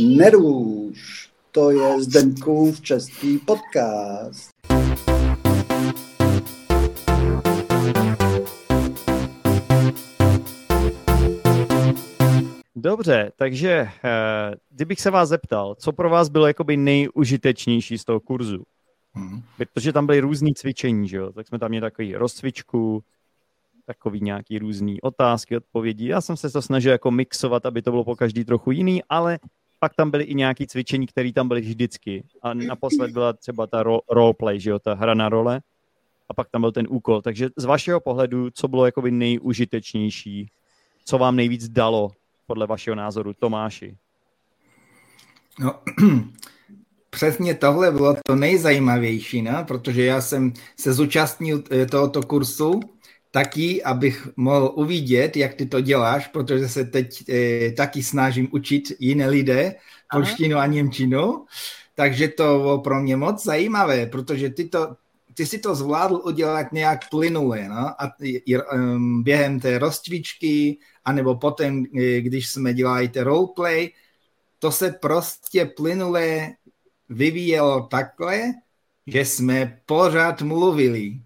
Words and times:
Neruš, 0.00 1.30
to 1.52 1.70
je 1.70 2.02
Zdenkův 2.02 2.80
český 2.80 3.38
podcast. 3.38 4.50
Dobře, 12.76 13.32
takže 13.36 13.70
eh, 13.70 13.90
kdybych 14.70 15.00
se 15.00 15.10
vás 15.10 15.28
zeptal, 15.28 15.74
co 15.74 15.92
pro 15.92 16.10
vás 16.10 16.28
bylo 16.28 16.46
jakoby 16.46 16.76
nejužitečnější 16.76 17.98
z 17.98 18.04
toho 18.04 18.20
kurzu? 18.20 18.62
Hmm. 19.14 19.42
Protože 19.56 19.92
tam 19.92 20.06
byly 20.06 20.20
různé 20.20 20.50
cvičení, 20.56 21.08
že 21.08 21.16
jo? 21.16 21.32
tak 21.32 21.46
jsme 21.48 21.58
tam 21.58 21.68
měli 21.68 21.80
takový 21.80 22.16
rozcvičku, 22.16 23.02
takový 23.88 24.20
nějaký 24.20 24.58
různý 24.58 25.00
otázky, 25.00 25.56
odpovědi. 25.56 26.08
Já 26.08 26.20
jsem 26.20 26.36
se 26.36 26.50
to 26.50 26.62
snažil 26.62 26.92
jako 26.92 27.10
mixovat, 27.10 27.66
aby 27.66 27.82
to 27.82 27.90
bylo 27.90 28.04
po 28.04 28.16
každý 28.16 28.44
trochu 28.44 28.70
jiný, 28.70 29.02
ale 29.08 29.38
pak 29.80 29.94
tam 29.94 30.10
byly 30.10 30.24
i 30.24 30.34
nějaké 30.34 30.66
cvičení, 30.66 31.06
které 31.06 31.32
tam 31.32 31.48
byly 31.48 31.60
vždycky. 31.60 32.24
A 32.42 32.54
naposled 32.54 33.10
byla 33.10 33.32
třeba 33.32 33.66
ta 33.66 33.82
ro- 33.82 34.00
roleplay, 34.10 34.60
že 34.60 34.70
jo, 34.70 34.78
ta 34.78 34.94
hra 34.94 35.14
na 35.14 35.28
role. 35.28 35.60
A 36.28 36.34
pak 36.34 36.50
tam 36.50 36.60
byl 36.60 36.72
ten 36.72 36.86
úkol. 36.90 37.22
Takže 37.22 37.48
z 37.56 37.64
vašeho 37.64 38.00
pohledu, 38.00 38.50
co 38.50 38.68
bylo 38.68 38.86
jakoby 38.86 39.10
nejužitečnější? 39.10 40.50
Co 41.04 41.18
vám 41.18 41.36
nejvíc 41.36 41.68
dalo, 41.68 42.10
podle 42.46 42.66
vašeho 42.66 42.94
názoru, 42.94 43.32
Tomáši? 43.32 43.96
No, 45.58 45.80
přesně 47.10 47.54
tohle 47.54 47.92
bylo 47.92 48.16
to 48.26 48.36
nejzajímavější, 48.36 49.42
ne? 49.42 49.64
protože 49.68 50.04
já 50.04 50.20
jsem 50.20 50.52
se 50.76 50.92
zúčastnil 50.92 51.62
eh, 51.70 51.86
tohoto 51.86 52.22
kursu 52.22 52.80
taky, 53.30 53.82
abych 53.82 54.28
mohl 54.36 54.72
uvidět, 54.74 55.36
jak 55.36 55.54
ty 55.54 55.66
to 55.66 55.80
děláš, 55.80 56.28
protože 56.28 56.68
se 56.68 56.84
teď 56.84 57.28
eh, 57.28 57.72
taky 57.72 58.02
snažím 58.02 58.48
učit 58.50 58.92
jiné 58.98 59.28
lidé 59.28 59.74
polštinu 60.12 60.58
a 60.58 60.66
němčinu, 60.66 61.44
takže 61.94 62.28
to 62.28 62.58
bylo 62.58 62.78
pro 62.78 63.02
mě 63.02 63.16
moc 63.16 63.44
zajímavé, 63.44 64.06
protože 64.06 64.50
ty, 64.50 64.68
to, 64.68 64.96
ty 65.34 65.46
si 65.46 65.58
to 65.58 65.74
zvládl 65.74 66.22
udělat 66.24 66.72
nějak 66.72 67.10
plynule, 67.10 67.68
no? 67.68 68.02
a 68.02 68.12
um, 68.74 69.22
během 69.22 69.60
té 69.60 69.78
rozcvičky, 69.78 70.78
anebo 71.04 71.34
potom, 71.34 71.84
eh, 71.98 72.20
když 72.20 72.48
jsme 72.48 72.74
dělali 72.74 73.08
té 73.08 73.24
roleplay, 73.24 73.90
to 74.58 74.72
se 74.72 74.90
prostě 74.90 75.64
plynule 75.64 76.54
vyvíjelo 77.08 77.86
takhle, 77.86 78.52
že 79.06 79.24
jsme 79.24 79.80
pořád 79.86 80.42
mluvili. 80.42 81.20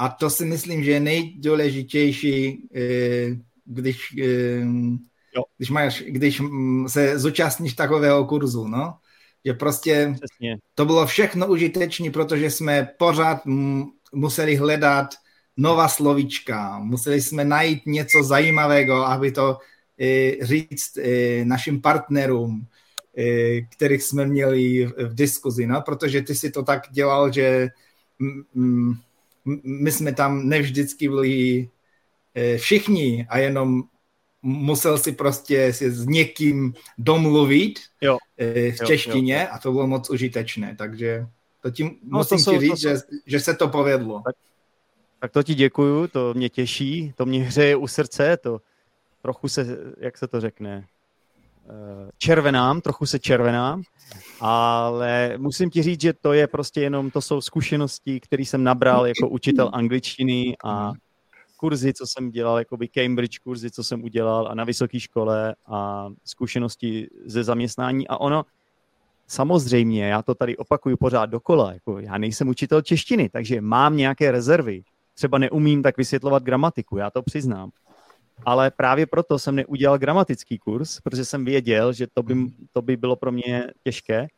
A 0.00 0.08
to 0.08 0.30
si 0.30 0.44
myslím, 0.44 0.84
že 0.84 0.90
je 0.90 1.00
nejdůležitější, 1.00 2.68
eh, 2.74 3.36
když, 3.64 4.16
eh, 4.22 4.64
když, 5.58 5.70
máš, 5.70 6.02
když 6.08 6.42
se 6.86 7.18
zúčastníš 7.18 7.74
takového 7.74 8.24
kurzu, 8.24 8.68
no? 8.68 8.96
Že 9.44 9.52
prostě 9.52 10.14
Přesně. 10.16 10.56
to 10.74 10.84
bylo 10.84 11.06
všechno 11.06 11.46
užitečné, 11.46 12.10
protože 12.10 12.50
jsme 12.50 12.88
pořád 12.98 13.42
museli 14.12 14.56
hledat 14.56 15.14
nová 15.56 15.88
slovíčka, 15.88 16.78
museli 16.78 17.20
jsme 17.20 17.44
najít 17.44 17.86
něco 17.86 18.22
zajímavého, 18.22 19.04
aby 19.06 19.32
to 19.32 19.58
eh, 20.00 20.32
říct 20.40 20.98
našim 21.44 21.80
partnerům, 21.80 22.66
kterých 23.68 24.02
jsme 24.02 24.26
měli 24.26 24.86
v 24.86 25.14
diskuzi, 25.14 25.66
no? 25.66 25.82
protože 25.82 26.22
ty 26.22 26.34
si 26.34 26.50
to 26.50 26.62
tak 26.62 26.88
dělal, 26.90 27.32
že 27.32 27.68
my 29.64 29.92
jsme 29.92 30.14
tam 30.14 30.48
nevždycky 30.48 31.08
byli 31.08 31.68
eh, 32.34 32.58
všichni 32.58 33.26
a 33.28 33.38
jenom 33.38 33.82
musel 34.42 34.98
si 34.98 35.12
prostě 35.12 35.72
si 35.72 35.90
s 35.90 36.06
někým 36.06 36.74
domluvit 36.98 37.78
jo. 38.00 38.18
Eh, 38.38 38.72
v 38.72 38.86
češtině 38.86 39.34
jo, 39.34 39.40
jo. 39.40 39.48
a 39.52 39.58
to 39.58 39.72
bylo 39.72 39.86
moc 39.86 40.10
užitečné, 40.10 40.76
takže 40.78 41.26
to 41.62 41.70
tím 41.70 41.98
no, 42.02 42.18
musím 42.18 42.38
to 42.38 42.44
jsou, 42.44 42.52
ti 42.52 42.60
říct, 42.60 42.70
to 42.70 42.76
že, 42.76 42.96
že 43.26 43.40
se 43.40 43.54
to 43.54 43.68
povedlo. 43.68 44.22
Tak, 44.24 44.34
tak 45.18 45.32
to 45.32 45.42
ti 45.42 45.54
děkuju, 45.54 46.06
to 46.06 46.34
mě 46.34 46.48
těší, 46.48 47.12
to 47.16 47.26
mě 47.26 47.42
hřeje 47.42 47.76
u 47.76 47.86
srdce, 47.86 48.36
to 48.36 48.60
trochu 49.22 49.48
se, 49.48 49.66
jak 49.98 50.18
se 50.18 50.28
to 50.28 50.40
řekne, 50.40 50.86
červenám, 52.18 52.80
trochu 52.80 53.06
se 53.06 53.18
červenám, 53.18 53.82
ale 54.40 55.34
musím 55.38 55.70
ti 55.70 55.82
říct, 55.82 56.00
že 56.00 56.12
to 56.12 56.32
je 56.32 56.46
prostě 56.46 56.80
jenom, 56.80 57.10
to 57.10 57.20
jsou 57.20 57.40
zkušenosti, 57.40 58.20
které 58.20 58.42
jsem 58.42 58.64
nabral 58.64 59.06
jako 59.06 59.28
učitel 59.28 59.70
angličtiny 59.72 60.56
a 60.64 60.92
kurzy, 61.56 61.92
co 61.92 62.06
jsem 62.06 62.30
dělal, 62.30 62.58
jako 62.58 62.76
by 62.76 62.88
Cambridge 62.88 63.38
kurzy, 63.38 63.70
co 63.70 63.84
jsem 63.84 64.04
udělal 64.04 64.48
a 64.48 64.54
na 64.54 64.64
vysoké 64.64 65.00
škole 65.00 65.54
a 65.66 66.08
zkušenosti 66.24 67.08
ze 67.24 67.44
zaměstnání 67.44 68.08
a 68.08 68.16
ono, 68.16 68.44
samozřejmě, 69.26 70.08
já 70.08 70.22
to 70.22 70.34
tady 70.34 70.56
opakuju 70.56 70.96
pořád 70.96 71.26
dokola, 71.26 71.72
jako 71.72 71.98
já 71.98 72.18
nejsem 72.18 72.48
učitel 72.48 72.82
češtiny, 72.82 73.28
takže 73.28 73.60
mám 73.60 73.96
nějaké 73.96 74.30
rezervy. 74.30 74.82
Třeba 75.14 75.38
neumím 75.38 75.82
tak 75.82 75.96
vysvětlovat 75.96 76.42
gramatiku, 76.42 76.96
já 76.96 77.10
to 77.10 77.22
přiznám 77.22 77.70
ale 78.44 78.70
právě 78.70 79.06
proto 79.06 79.38
jsem 79.38 79.56
neudělal 79.56 79.98
gramatický 79.98 80.58
kurz, 80.58 81.00
protože 81.00 81.24
jsem 81.24 81.44
věděl, 81.44 81.92
že 81.92 82.06
to 82.14 82.22
by, 82.22 82.36
to 82.72 82.82
by 82.82 82.96
bylo 82.96 83.16
pro 83.16 83.32
mě 83.32 83.66
těžké, 83.84 84.28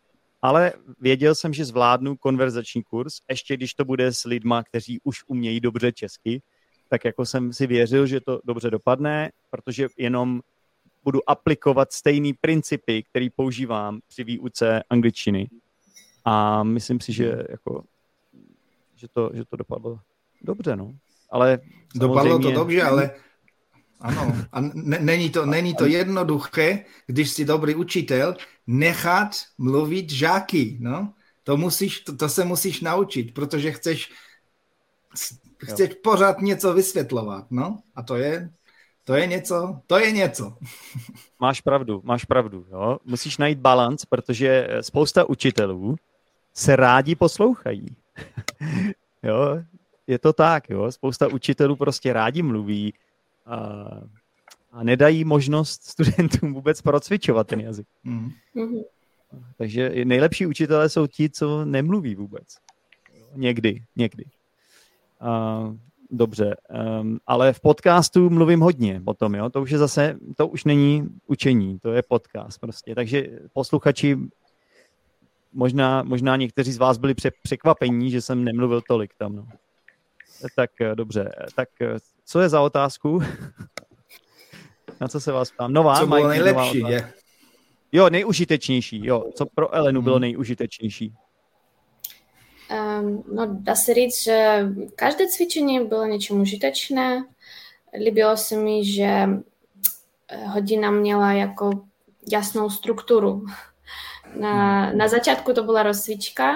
ale 0.42 0.72
věděl 1.00 1.34
jsem, 1.34 1.54
že 1.54 1.64
zvládnu 1.64 2.16
konverzační 2.16 2.82
kurz, 2.82 3.20
ještě 3.30 3.56
když 3.56 3.74
to 3.74 3.84
bude 3.84 4.12
s 4.12 4.24
lidma, 4.24 4.62
kteří 4.62 5.00
už 5.04 5.24
umějí 5.26 5.60
dobře 5.60 5.92
česky, 5.92 6.42
tak 6.88 7.04
jako 7.04 7.26
jsem 7.26 7.52
si 7.52 7.66
věřil, 7.66 8.06
že 8.06 8.20
to 8.20 8.40
dobře 8.44 8.70
dopadne, 8.70 9.30
protože 9.50 9.88
jenom 9.98 10.40
budu 11.04 11.30
aplikovat 11.30 11.92
stejný 11.92 12.32
principy, 12.32 13.02
který 13.02 13.30
používám 13.30 14.00
při 14.08 14.24
výuce 14.24 14.82
angličtiny. 14.90 15.48
A 16.24 16.62
myslím 16.62 17.00
si, 17.00 17.12
že, 17.12 17.42
jako, 17.48 17.84
že, 18.96 19.08
to, 19.08 19.30
že 19.34 19.44
to 19.44 19.56
dopadlo 19.56 19.98
dobře, 20.42 20.76
no. 20.76 20.92
Ale 21.30 21.58
Dopadlo 21.94 22.38
to 22.38 22.50
dobře, 22.50 22.82
ale 22.82 23.10
ano, 24.02 24.36
a 24.52 24.60
není 25.00 25.30
to, 25.30 25.46
není 25.46 25.74
to 25.74 25.86
jednoduché, 25.86 26.84
když 27.06 27.30
jsi 27.30 27.44
dobrý 27.44 27.74
učitel, 27.74 28.36
nechat 28.66 29.36
mluvit 29.58 30.10
žáky, 30.10 30.78
no. 30.80 31.12
To, 31.44 31.56
musíš, 31.56 32.00
to, 32.00 32.16
to 32.16 32.28
se 32.28 32.44
musíš 32.44 32.80
naučit, 32.80 33.34
protože 33.34 33.72
chceš, 33.72 34.12
chceš 35.64 35.90
jo. 35.90 35.96
pořád 36.02 36.40
něco 36.40 36.74
vysvětlovat, 36.74 37.46
no. 37.50 37.78
A 37.94 38.02
to 38.02 38.16
je, 38.16 38.50
to 39.04 39.14
je 39.14 39.26
něco, 39.26 39.80
to 39.86 39.98
je 39.98 40.12
něco. 40.12 40.56
Máš 41.40 41.60
pravdu, 41.60 42.00
máš 42.04 42.24
pravdu, 42.24 42.66
jo. 42.72 42.98
Musíš 43.04 43.38
najít 43.38 43.58
balans, 43.58 44.04
protože 44.04 44.68
spousta 44.80 45.28
učitelů 45.28 45.96
se 46.54 46.76
rádi 46.76 47.14
poslouchají. 47.14 47.86
jo, 49.22 49.62
je 50.06 50.18
to 50.18 50.32
tak, 50.32 50.70
jo. 50.70 50.92
Spousta 50.92 51.28
učitelů 51.28 51.76
prostě 51.76 52.12
rádi 52.12 52.42
mluví, 52.42 52.94
a, 53.46 53.86
a 54.72 54.84
nedají 54.84 55.24
možnost 55.24 55.82
studentům 55.84 56.54
vůbec 56.54 56.82
procvičovat 56.82 57.46
ten 57.46 57.60
jazyk. 57.60 57.86
Mm-hmm. 58.06 58.84
Takže 59.56 60.04
nejlepší 60.04 60.46
učitelé 60.46 60.88
jsou 60.88 61.06
ti, 61.06 61.30
co 61.30 61.64
nemluví 61.64 62.14
vůbec. 62.14 62.56
Někdy, 63.34 63.82
někdy. 63.96 64.24
A, 65.20 65.74
dobře, 66.10 66.56
um, 67.00 67.18
ale 67.26 67.52
v 67.52 67.60
podcastu 67.60 68.30
mluvím 68.30 68.60
hodně 68.60 69.02
o 69.04 69.14
tom, 69.14 69.34
jo? 69.34 69.50
To 69.50 69.62
už 69.62 69.70
je 69.70 69.78
zase, 69.78 70.16
to 70.36 70.48
už 70.48 70.64
není 70.64 71.08
učení, 71.26 71.78
to 71.78 71.92
je 71.92 72.02
podcast 72.02 72.60
prostě. 72.60 72.94
Takže 72.94 73.26
posluchači, 73.52 74.18
možná, 75.52 76.02
možná 76.02 76.36
někteří 76.36 76.72
z 76.72 76.78
vás 76.78 76.98
byli 76.98 77.14
překvapení, 77.42 78.10
že 78.10 78.20
jsem 78.20 78.44
nemluvil 78.44 78.80
tolik 78.80 79.14
tam, 79.14 79.36
no. 79.36 79.46
Tak 80.56 80.70
dobře, 80.94 81.32
tak 81.54 81.68
co 82.32 82.40
je 82.40 82.48
za 82.48 82.60
otázku? 82.60 83.22
Na 85.00 85.08
co 85.08 85.20
se 85.20 85.32
vás 85.32 85.50
ptám? 85.50 85.72
Nová? 85.72 86.00
Co 86.00 86.06
bylo 86.06 86.28
nejlepší, 86.28 86.78
je? 86.78 87.12
Jo, 87.92 88.10
nejužitečnější, 88.10 89.06
jo. 89.06 89.24
Co 89.34 89.46
pro 89.46 89.74
Elenu 89.74 90.02
bylo 90.02 90.14
hmm. 90.14 90.20
nejužitečnější? 90.20 91.14
Um, 93.00 93.24
no, 93.34 93.46
dá 93.60 93.74
se 93.74 93.94
říct, 93.94 94.22
že 94.22 94.66
každé 94.96 95.28
cvičení 95.28 95.86
bylo 95.86 96.06
něčím 96.06 96.40
užitečné. 96.40 97.24
Líbilo 98.04 98.36
se 98.36 98.56
mi, 98.56 98.84
že 98.84 99.28
eh, 100.28 100.46
hodina 100.46 100.90
měla 100.90 101.32
jako 101.32 101.70
jasnou 102.32 102.70
strukturu. 102.70 103.46
Na, 104.40 104.92
na 104.92 105.08
začátku 105.08 105.52
to 105.52 105.62
byla 105.62 105.82
rozcvička 105.82 106.54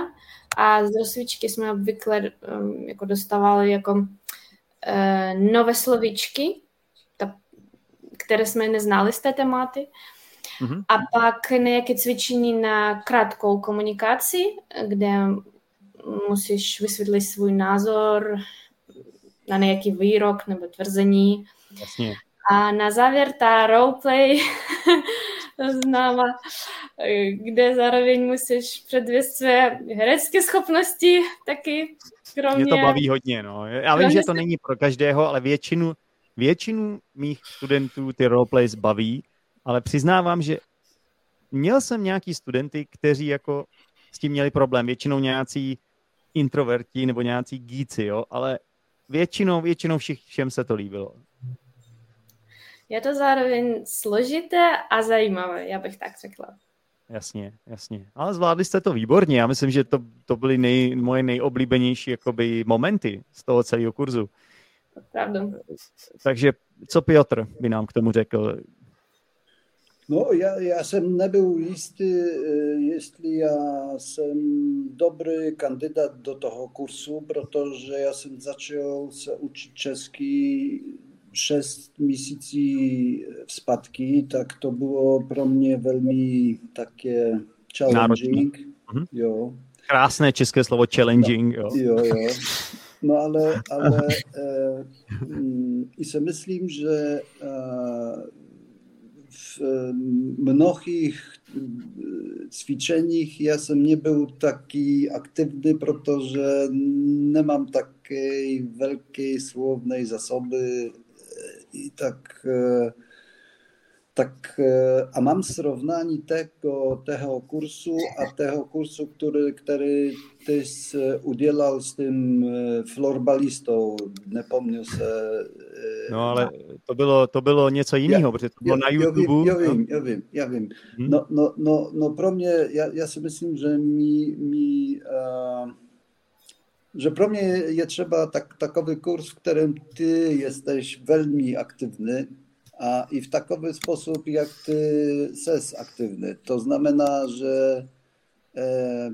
a 0.56 0.86
z 0.86 0.90
rozcvičky 0.98 1.48
jsme 1.48 1.72
obvykle 1.72 2.30
um, 2.60 2.88
jako 2.88 3.04
dostávali 3.04 3.70
jako 3.70 4.06
nové 5.38 5.74
slovíčky, 5.74 6.60
které 8.16 8.46
jsme 8.46 8.68
neznali 8.68 9.12
z 9.12 9.20
té 9.20 9.32
tématy. 9.32 9.86
Mm-hmm. 10.60 10.84
A 10.88 10.98
pak 11.20 11.50
nějaké 11.50 11.94
cvičení 11.94 12.52
na 12.60 13.02
krátkou 13.02 13.60
komunikaci, 13.60 14.44
kde 14.86 15.10
musíš 16.28 16.80
vysvětlit 16.80 17.20
svůj 17.20 17.52
názor 17.52 18.36
na 19.48 19.56
nějaký 19.56 19.92
výrok 19.92 20.46
nebo 20.46 20.66
tvrzení. 20.66 21.44
Jasně. 21.80 22.14
A 22.50 22.72
na 22.72 22.90
závěr 22.90 23.32
ta 23.32 23.66
roleplay 23.66 24.40
známa, 25.58 26.24
kde 27.44 27.74
zároveň 27.74 28.26
musíš 28.26 28.84
předvěst 28.86 29.36
své 29.36 29.70
herecké 29.96 30.42
schopnosti 30.42 31.20
taky. 31.46 31.96
Kromě... 32.34 32.64
Mě 32.64 32.66
to 32.66 32.76
baví 32.76 33.08
hodně, 33.08 33.42
no. 33.42 33.66
Já 33.66 33.96
vím, 33.96 34.10
že 34.10 34.20
to 34.26 34.34
není 34.34 34.56
pro 34.56 34.76
každého, 34.76 35.28
ale 35.28 35.40
většinu, 35.40 35.94
většinu 36.36 37.00
mých 37.14 37.40
studentů 37.44 38.12
ty 38.12 38.26
roleplays 38.26 38.74
baví, 38.74 39.24
ale 39.64 39.80
přiznávám, 39.80 40.42
že 40.42 40.58
měl 41.52 41.80
jsem 41.80 42.04
nějaký 42.04 42.34
studenty, 42.34 42.86
kteří 42.90 43.26
jako 43.26 43.64
s 44.12 44.18
tím 44.18 44.32
měli 44.32 44.50
problém. 44.50 44.86
Většinou 44.86 45.18
nějací 45.18 45.78
introverti 46.34 47.06
nebo 47.06 47.22
nějací 47.22 47.58
gíci, 47.58 48.04
jo, 48.04 48.24
ale 48.30 48.58
většinou, 49.08 49.60
většinou 49.60 49.98
všich, 49.98 50.20
všem 50.20 50.50
se 50.50 50.64
to 50.64 50.74
líbilo. 50.74 51.14
Je 52.88 53.00
to 53.00 53.14
zároveň 53.14 53.86
složité 53.86 54.70
a 54.90 55.02
zajímavé, 55.02 55.68
já 55.68 55.78
bych 55.78 55.98
tak 55.98 56.12
řekla. 56.20 56.56
Jasně, 57.08 57.52
jasně. 57.66 58.06
Ale 58.14 58.34
zvládli 58.34 58.64
jste 58.64 58.80
to 58.80 58.92
výborně. 58.92 59.40
Já 59.40 59.46
myslím, 59.46 59.70
že 59.70 59.84
to, 59.84 59.98
to 60.24 60.36
byly 60.36 60.58
nej, 60.58 60.96
moje 60.96 61.22
nejoblíbenější 61.22 62.10
jakoby, 62.10 62.64
momenty 62.66 63.24
z 63.32 63.44
toho 63.44 63.64
celého 63.64 63.92
kurzu. 63.92 64.30
Pravda. 65.12 65.50
Takže 66.22 66.52
co 66.88 67.02
Piotr 67.02 67.46
by 67.60 67.68
nám 67.68 67.86
k 67.86 67.92
tomu 67.92 68.12
řekl? 68.12 68.60
No, 70.08 70.28
já, 70.32 70.60
já 70.60 70.84
jsem 70.84 71.16
nebyl 71.16 71.56
jistý, 71.58 72.12
jestli 72.78 73.36
já 73.36 73.88
jsem 73.98 74.36
dobrý 74.96 75.56
kandidát 75.56 76.16
do 76.16 76.34
toho 76.34 76.68
kursu, 76.68 77.20
protože 77.20 77.92
já 77.92 78.12
jsem 78.12 78.40
začal 78.40 79.10
se 79.10 79.36
učit 79.36 79.74
český 79.74 80.80
6 81.36 81.98
měsící 81.98 83.24
zpátky, 83.46 84.26
tak 84.30 84.46
to 84.60 84.70
bylo 84.70 85.22
pro 85.22 85.46
mě 85.46 85.76
velmi 85.76 86.58
také 86.72 87.40
challenging. 87.78 88.58
Mhm. 88.94 89.04
Jo. 89.12 89.54
Krásné 89.88 90.32
české 90.32 90.64
slovo 90.64 90.84
challenging. 90.94 91.54
Jo, 91.54 91.68
jo. 91.74 92.04
jo. 92.04 92.28
No 93.02 93.14
ale, 93.16 93.62
ale 93.70 94.00
eh, 94.36 94.84
i 95.98 96.04
se 96.04 96.20
myslím, 96.20 96.68
že 96.68 97.20
eh, 97.42 98.22
v 99.30 99.92
mnohých 100.38 101.22
cvičeních 102.50 103.40
já 103.40 103.58
jsem 103.58 103.82
nebyl 103.82 104.26
taky 104.26 105.10
aktivní, 105.10 105.74
protože 105.74 106.44
nemám 107.32 107.66
také 107.66 108.62
velké 108.62 109.40
slovné 109.40 110.06
zasoby 110.06 110.90
i 110.90 110.90
tak, 110.90 110.94
e, 110.94 111.05
tak 114.16 114.60
e, 114.60 115.02
a 115.12 115.20
mám 115.20 115.42
srovnání 115.42 116.18
tego, 116.18 117.02
toho 117.06 117.40
kursu 117.40 117.96
a 118.18 118.32
toho 118.36 118.64
kursu, 118.64 119.06
který, 119.06 119.52
který 119.54 120.10
ty 120.46 120.64
jsi 120.64 121.18
udělal 121.22 121.80
s 121.80 121.94
tím 121.94 122.44
e, 122.44 122.82
florbalistou, 122.94 123.96
nepomněl 124.26 124.84
se. 124.84 125.30
No 126.10 126.20
ale 126.20 126.50
to 126.84 126.94
bylo, 126.94 127.26
to 127.26 127.40
bylo 127.40 127.70
něco 127.70 127.96
jiného, 127.96 128.32
protože 128.32 128.48
to 128.48 128.64
bylo 128.64 128.76
já, 128.76 128.80
na 128.80 128.88
YouTube. 128.88 129.50
Já 129.50 129.56
vím, 129.56 129.86
já 129.88 129.98
vím, 129.98 130.22
já 130.32 130.46
vím. 130.46 130.68
Hmm. 130.98 131.10
No, 131.10 131.26
no, 131.30 131.54
no, 131.56 131.90
no 131.94 132.10
pro 132.10 132.30
mě, 132.30 132.52
já, 132.70 132.86
já 132.92 133.06
si 133.06 133.20
myslím, 133.20 133.56
že 133.56 133.78
mi, 133.78 134.36
mi 134.38 135.00
uh, 135.00 135.70
że 136.96 137.10
pro 137.10 137.28
mnie 137.28 137.42
je 137.68 137.86
trzeba 137.86 138.26
tak, 138.26 138.56
takowy 138.58 138.96
kurs, 138.96 139.30
w 139.30 139.34
którym 139.34 139.74
ty 139.94 140.36
jesteś 140.36 141.00
veľmi 141.04 141.56
aktywny 141.56 142.26
a 142.78 143.06
i 143.10 143.20
w 143.20 143.30
takowy 143.30 143.74
sposób, 143.74 144.26
jak 144.26 144.48
ty 144.64 144.78
ses 145.44 145.74
aktywny. 145.74 146.36
To 146.44 146.60
znamená, 146.60 147.28
że 147.28 147.86
e, 148.56 149.10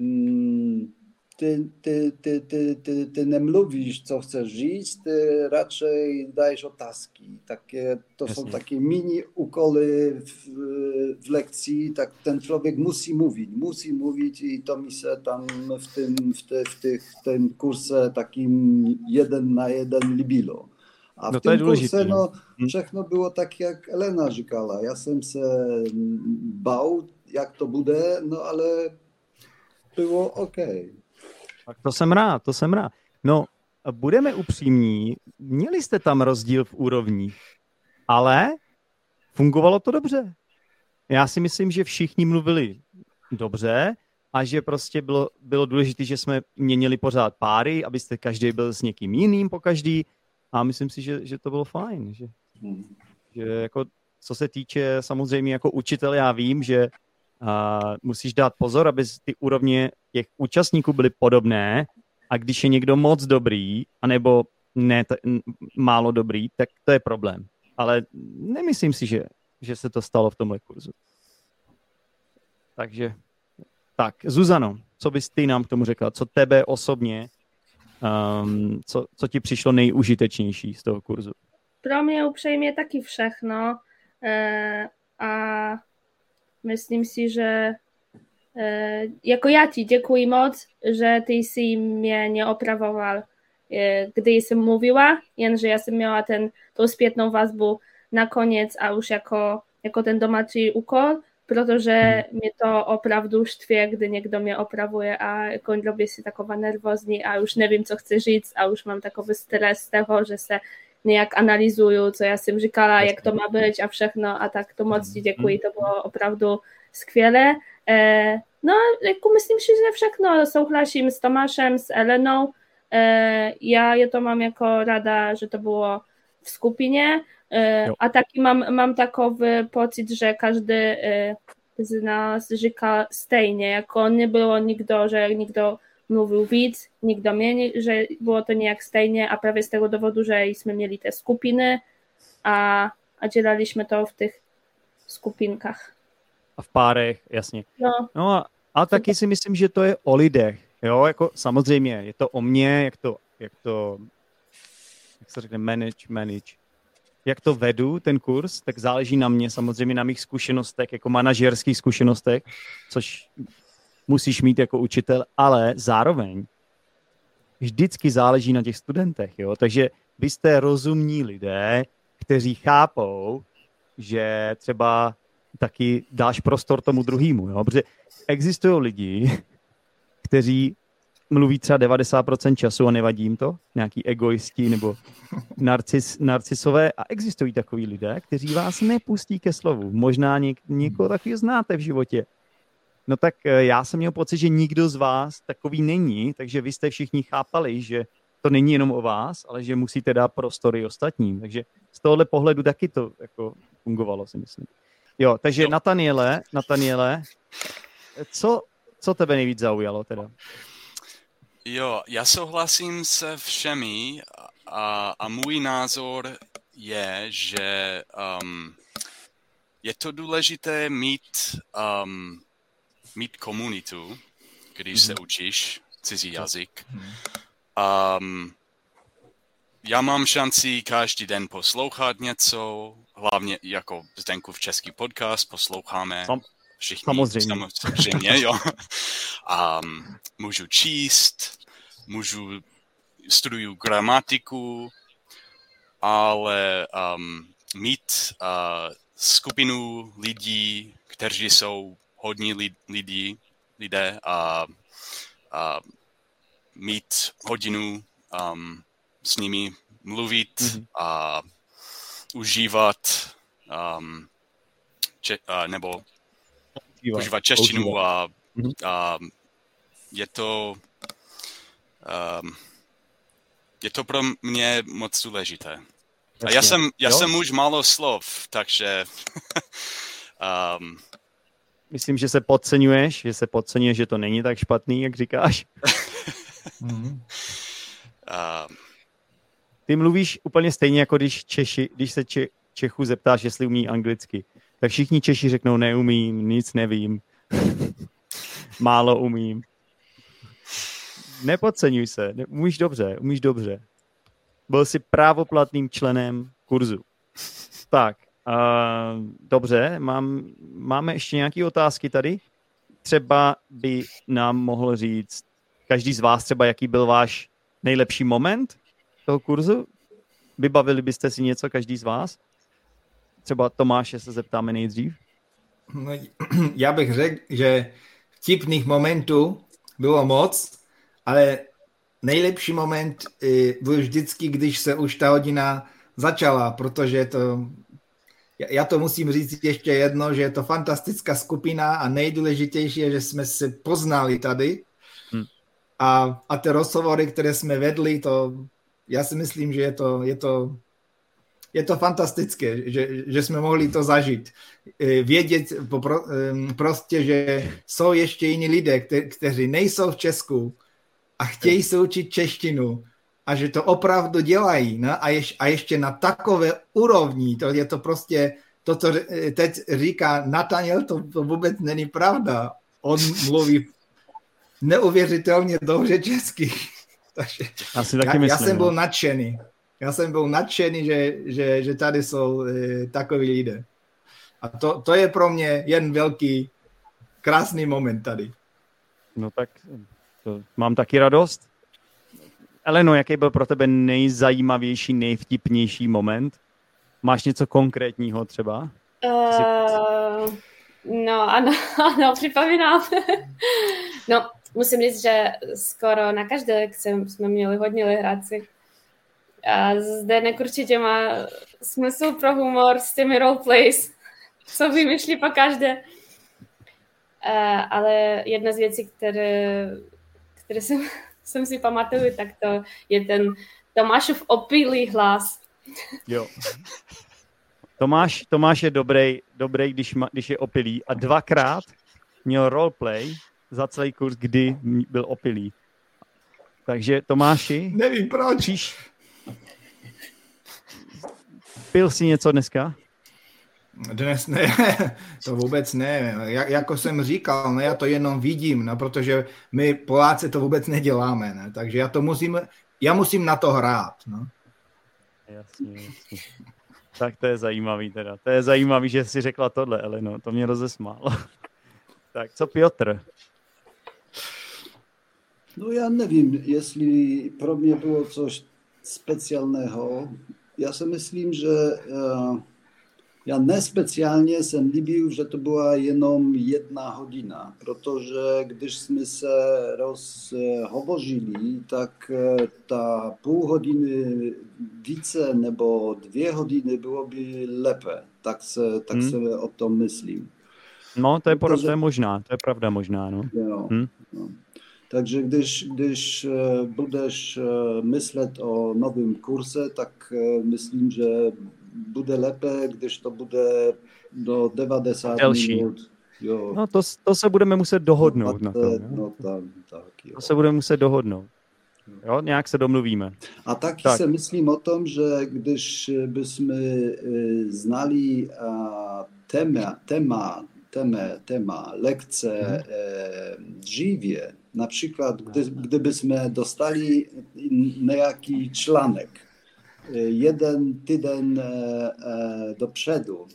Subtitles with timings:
[0.00, 0.92] mm,
[1.40, 7.38] ty, ty, ty, ty, ty, ty nie mówisz, co chcesz żyć, ty raczej dajesz otaski.
[7.46, 8.44] Takie, to Jasne.
[8.44, 10.48] są takie mini ukoly w,
[11.24, 11.92] w, lekcji.
[11.92, 15.46] Tak ten człowiek musi mówić, musi mówić i to mi się tam
[15.80, 20.68] w tym, w, te, w tych, tym kursie takim jeden na jeden libilo.
[21.16, 22.32] A w no tym kursie no,
[22.68, 24.82] všechno było tak, jak Elena rzekała.
[24.82, 25.44] Ja sam się
[26.62, 28.90] bał, jak to bude, no ale
[29.96, 30.56] było ok.
[30.56, 30.99] Tak
[31.82, 32.92] to jsem rád, to jsem rád.
[33.24, 33.44] No,
[33.90, 37.36] budeme upřímní, měli jste tam rozdíl v úrovních,
[38.08, 38.50] ale
[39.32, 40.34] fungovalo to dobře.
[41.08, 42.80] Já si myslím, že všichni mluvili
[43.32, 43.94] dobře
[44.32, 48.82] a že prostě bylo, bylo důležité, že jsme měnili pořád páry, abyste každý byl s
[48.82, 50.06] někým jiným po každý
[50.52, 52.14] a myslím si, že, že to bylo fajn.
[52.14, 52.26] Že,
[53.32, 53.84] že jako,
[54.20, 56.88] co se týče samozřejmě jako učitel, já vím, že
[57.40, 61.86] a musíš dát pozor, aby ty úrovně těch účastníků byly podobné
[62.30, 65.16] a když je někdo moc dobrý, anebo ne t-
[65.76, 67.46] málo dobrý, tak to je problém.
[67.76, 68.02] Ale
[68.34, 69.24] nemyslím si, že,
[69.60, 70.90] že se to stalo v tomhle kurzu.
[72.76, 73.14] Takže
[73.96, 76.10] tak, Zuzano, co bys ty nám k tomu řekla?
[76.10, 77.28] Co tebe osobně,
[78.42, 81.32] um, co, co ti přišlo nejužitečnější z toho kurzu?
[81.80, 83.78] Pro mě upřímně taky všechno.
[84.24, 85.76] E, a
[86.62, 87.72] Myslím si, že
[89.24, 93.22] jako já ti děkuji moc, že ty jsi mě neopravoval,
[93.72, 97.80] e, kdy jsem mluvila, jenže já jsem měla ten, tu zpětnou vazbu
[98.12, 104.40] nakonec a už jako, jako ten domácí úkol, protože mě to opravdu štve, kdy někdo
[104.40, 108.66] mě opravuje a jako robię si taková nervózní a už nevím, co chci říct a
[108.66, 110.60] už mám takový stres z toho, že se
[111.04, 114.84] nějak analyzuju, co já jsem říkala, jak to má být a všechno a tak to
[114.84, 116.58] moc ti děkuji, to bylo opravdu
[116.92, 117.54] skvělé.
[117.90, 122.52] E, no, jako myslím si, že všechno souhlasím s Tomášem, s Elenou.
[122.92, 126.00] E, já je to mám jako rada, že to bylo
[126.42, 127.20] v skupině
[127.52, 130.94] e, a taky mám, mám takový pocit, že každý
[131.78, 135.78] z nás říká stejně, jako nebylo nikdo, že nikdo
[136.08, 140.44] mluvił víc, nikdo méně, že bylo to nějak stejně a právě z tego dowodu, že
[140.44, 141.80] jsme měli te skupiny
[142.44, 144.40] a, a dělaliśmy to v těch
[145.06, 145.99] skupinkách.
[146.60, 147.64] A v párech, jasně.
[147.78, 150.60] No, no a, a taky si myslím, že to je o lidech.
[150.82, 153.98] Jo, jako samozřejmě, je to o mně, jak to, jak to,
[155.20, 156.54] jak se řekne, manage, manage.
[157.24, 161.76] Jak to vedu, ten kurz, tak záleží na mě, samozřejmě na mých zkušenostech, jako manažerských
[161.76, 162.42] zkušenostech,
[162.90, 163.28] což
[164.08, 166.46] musíš mít jako učitel, ale zároveň
[167.60, 169.56] vždycky záleží na těch studentech, jo?
[169.56, 171.84] takže vy jste rozumní lidé,
[172.18, 173.42] kteří chápou,
[173.98, 175.14] že třeba
[175.58, 177.64] taky dáš prostor tomu druhému, jo?
[177.64, 177.82] protože
[178.28, 179.42] existují lidi,
[180.22, 180.76] kteří
[181.30, 184.96] mluví třeba 90% času a nevadí jim to, nějaký egoisti nebo
[185.56, 189.90] narcis, narcisové a existují takový lidé, kteří vás nepustí ke slovu.
[189.92, 192.26] Možná něk, někoho takový znáte v životě.
[193.06, 196.72] No tak eh, já jsem měl pocit, že nikdo z vás takový není, takže vy
[196.72, 198.06] jste všichni chápali, že
[198.40, 201.40] to není jenom o vás, ale že musíte dát prostory ostatním.
[201.40, 204.66] Takže z tohohle pohledu taky to jako fungovalo, si myslím.
[205.20, 205.68] Jo, takže jo.
[205.68, 207.22] Nataniele, Nataniele,
[208.30, 208.62] co,
[209.00, 210.30] co tebe nejvíc zaujalo teda?
[211.64, 214.22] Jo, já souhlasím se všemi
[214.66, 216.38] a, a můj názor
[216.76, 218.02] je, že
[218.42, 218.74] um,
[219.82, 221.56] je to důležité mít,
[222.04, 222.42] um,
[223.16, 224.18] mít komunitu,
[224.76, 225.06] když mm-hmm.
[225.06, 225.22] se mhm.
[225.22, 226.86] učíš cizí jazyk.
[228.18, 228.54] Um,
[229.88, 236.26] já mám šanci každý den poslouchat něco, hlavně jako Zdenku v český podcast posloucháme.
[236.26, 236.40] Sam,
[236.78, 237.04] všichni.
[237.04, 237.66] Samozřejmě.
[237.80, 238.58] Samozřejmě, jo.
[239.46, 239.80] A
[240.38, 241.58] můžu číst,
[242.06, 242.60] můžu
[243.28, 244.90] studuju gramatiku,
[246.02, 246.86] ale
[247.16, 252.54] um, mít uh, skupinu lidí, kteří jsou hodní
[252.88, 253.38] lidí,
[253.78, 254.66] lidé a,
[255.52, 255.80] a
[256.74, 258.04] mít hodinu
[258.52, 258.84] um,
[259.22, 259.72] s nimi
[260.02, 260.86] mluvit mm-hmm.
[261.00, 261.42] a
[262.34, 263.30] užívat
[263.98, 264.28] um,
[265.20, 266.02] če, uh, nebo
[267.02, 268.86] užívat, užívat češtinu a, mm-hmm.
[268.86, 269.18] a
[270.12, 270.74] je to
[272.42, 272.56] um,
[273.82, 275.80] je to pro mě moc důležité.
[276.46, 279.04] A já jsem, já jsem už málo slov, takže...
[280.80, 280.98] um,
[281.90, 285.66] Myslím, že se podceňuješ, že se podceňuješ, že to není tak špatný, jak říkáš.
[286.80, 287.24] um,
[289.90, 294.44] Ty mluvíš úplně stejně, jako když, Češi, když se Če, Čechu zeptáš, jestli umí anglicky.
[294.80, 297.20] Tak všichni Češi řeknou, neumím, nic nevím,
[298.80, 299.62] málo umím.
[301.44, 303.82] Nepodceňuj se, umíš dobře, umíš dobře.
[304.68, 307.00] Byl jsi právoplatným členem kurzu.
[307.88, 308.16] Tak,
[308.46, 308.54] uh,
[309.40, 312.38] dobře, mám, máme ještě nějaké otázky tady?
[313.02, 315.44] Třeba by nám mohl říct
[315.88, 317.48] každý z vás třeba, jaký byl váš
[317.82, 318.79] nejlepší moment
[319.30, 319.86] toho kurzu?
[320.58, 322.38] Vybavili byste si něco každý z vás?
[323.42, 325.14] Třeba Tomáše se zeptáme nejdřív.
[325.94, 326.12] No,
[326.76, 327.92] já bych řekl, že
[328.30, 329.60] vtipných momentů
[329.98, 330.78] bylo moc,
[331.26, 331.58] ale
[332.22, 337.70] nejlepší moment eh, byl vždycky, když se už ta hodina začala, protože to,
[338.58, 343.20] já to musím říct ještě jedno, že je to fantastická skupina a nejdůležitější je, že
[343.20, 344.84] jsme se poznali tady
[345.30, 345.44] hmm.
[345.98, 348.66] a, a ty rozhovory, které jsme vedli, to
[349.10, 350.76] já si myslím, že je to, je to,
[351.74, 354.50] je to fantastické, že, že jsme mohli to zažít.
[354.98, 360.74] Eh, vědět eh, prostě, že jsou ještě jiní lidé, kteří nejsou v Česku,
[361.38, 363.04] a chtějí se učit češtinu
[363.46, 365.24] a že to opravdu dělají no?
[365.24, 368.52] a, ješ, a ještě na takové úrovni, to je to prostě,
[368.84, 369.12] to, co
[369.54, 372.70] teď říká Nathaniel, to, to vůbec není pravda.
[373.02, 373.88] On mluví
[374.82, 376.72] neuvěřitelně dobře česky.
[377.34, 378.92] Takže Asi taky já, myslím, já jsem byl no.
[378.92, 379.58] nadšený.
[380.00, 383.84] Já jsem byl nadšený, že, že, že tady jsou e, takoví lidé.
[384.62, 386.70] A to, to je pro mě jen velký,
[387.40, 388.52] krásný moment tady.
[389.36, 389.70] No tak
[390.44, 391.68] to mám taky radost.
[392.84, 396.56] Eleno, jaký byl pro tebe nejzajímavější, nejvtipnější moment?
[397.22, 398.88] Máš něco konkrétního třeba?
[399.24, 400.54] Uh,
[401.04, 401.72] no, ano,
[402.04, 403.02] ano, připomínám.
[404.28, 408.68] no, musím říct, že skoro na každé lekce jsme měli hodně legraci.
[409.66, 411.46] A Zdenek určitě má
[411.82, 414.12] smysl pro humor s těmi roleplays,
[414.66, 416.02] co vymýšlí po každé.
[417.90, 419.90] Ale jedna z věcí, které
[420.70, 421.08] které jsem,
[421.44, 423.54] jsem si pamatuju, tak to je ten
[423.94, 425.60] Tomášův opilý hlas.
[426.28, 426.46] Jo.
[427.98, 431.84] Tomáš, Tomáš je dobrý, dobrý když, ma, když je opilý a dvakrát
[432.44, 433.34] měl roleplay
[433.70, 434.76] za celý kurz, kdy
[435.10, 435.72] byl opilý.
[436.86, 437.92] Takže Tomáši...
[437.94, 438.58] Nevím proč.
[438.58, 439.10] Příš...
[441.92, 442.94] Pil si něco dneska?
[444.12, 444.76] Dnes ne,
[445.44, 446.34] to vůbec ne.
[446.44, 450.86] Jak, jako jsem říkal, ne, já to jenom vidím, no, protože my Poláci to vůbec
[450.86, 452.60] neděláme, ne, takže já to musím,
[453.00, 454.14] já musím na to hrát.
[454.26, 454.46] No.
[455.48, 456.38] Jasně, jasně.
[457.18, 458.36] Tak to je zajímavý teda.
[458.36, 460.38] To je zajímavý, že jsi řekla tohle, Eleno.
[460.38, 461.30] To mě rozesmálo.
[462.32, 463.20] tak, co Piotr?
[465.80, 468.64] No já nevím, jestli pro mě bylo coś
[469.02, 470.28] specjalnego,
[470.78, 472.60] já si myslím, že uh,
[473.46, 479.46] já nespeciálně jsem líbil, že to byla jenom jedna hodina, protože když jsme se
[479.98, 482.56] rozhovořili, tak eh,
[482.86, 484.54] ta půl hodiny
[485.06, 488.22] více nebo dvě hodiny bylo by lépe.
[488.42, 489.30] Tak se, tak hmm.
[489.30, 490.50] se o tom myslím.
[491.16, 493.30] No, to je, protože, to je možná, to je pravda možná.
[493.30, 493.42] No.
[493.52, 494.06] Jo, hmm?
[494.32, 494.48] no.
[495.10, 500.32] Takže když, když eh, budeš eh, myslet o novém kurse, tak
[500.64, 501.24] myslím, že
[502.12, 503.92] bude lépe, když to bude
[504.32, 505.76] do 90 Delší.
[505.76, 506.10] minut.
[506.40, 506.72] Jo.
[506.76, 508.98] No to, to se budeme muset dohodnout no, na to.
[509.10, 510.34] No, tam, tak, jo.
[510.34, 511.44] To se budeme muset dohodnout.
[512.26, 513.32] Jo, nějak se domluvíme.
[513.66, 514.16] A taky tak.
[514.16, 516.70] se myslím o tom, že když bychom
[517.68, 518.50] znali
[519.46, 522.82] téma, téma, téma, téma lekce
[523.58, 523.80] hmm.
[523.80, 527.26] dříve, například kdy, kdybychom dostali
[528.00, 529.40] nějaký článek,
[530.12, 533.46] jeden tydzień e, e, do przodu,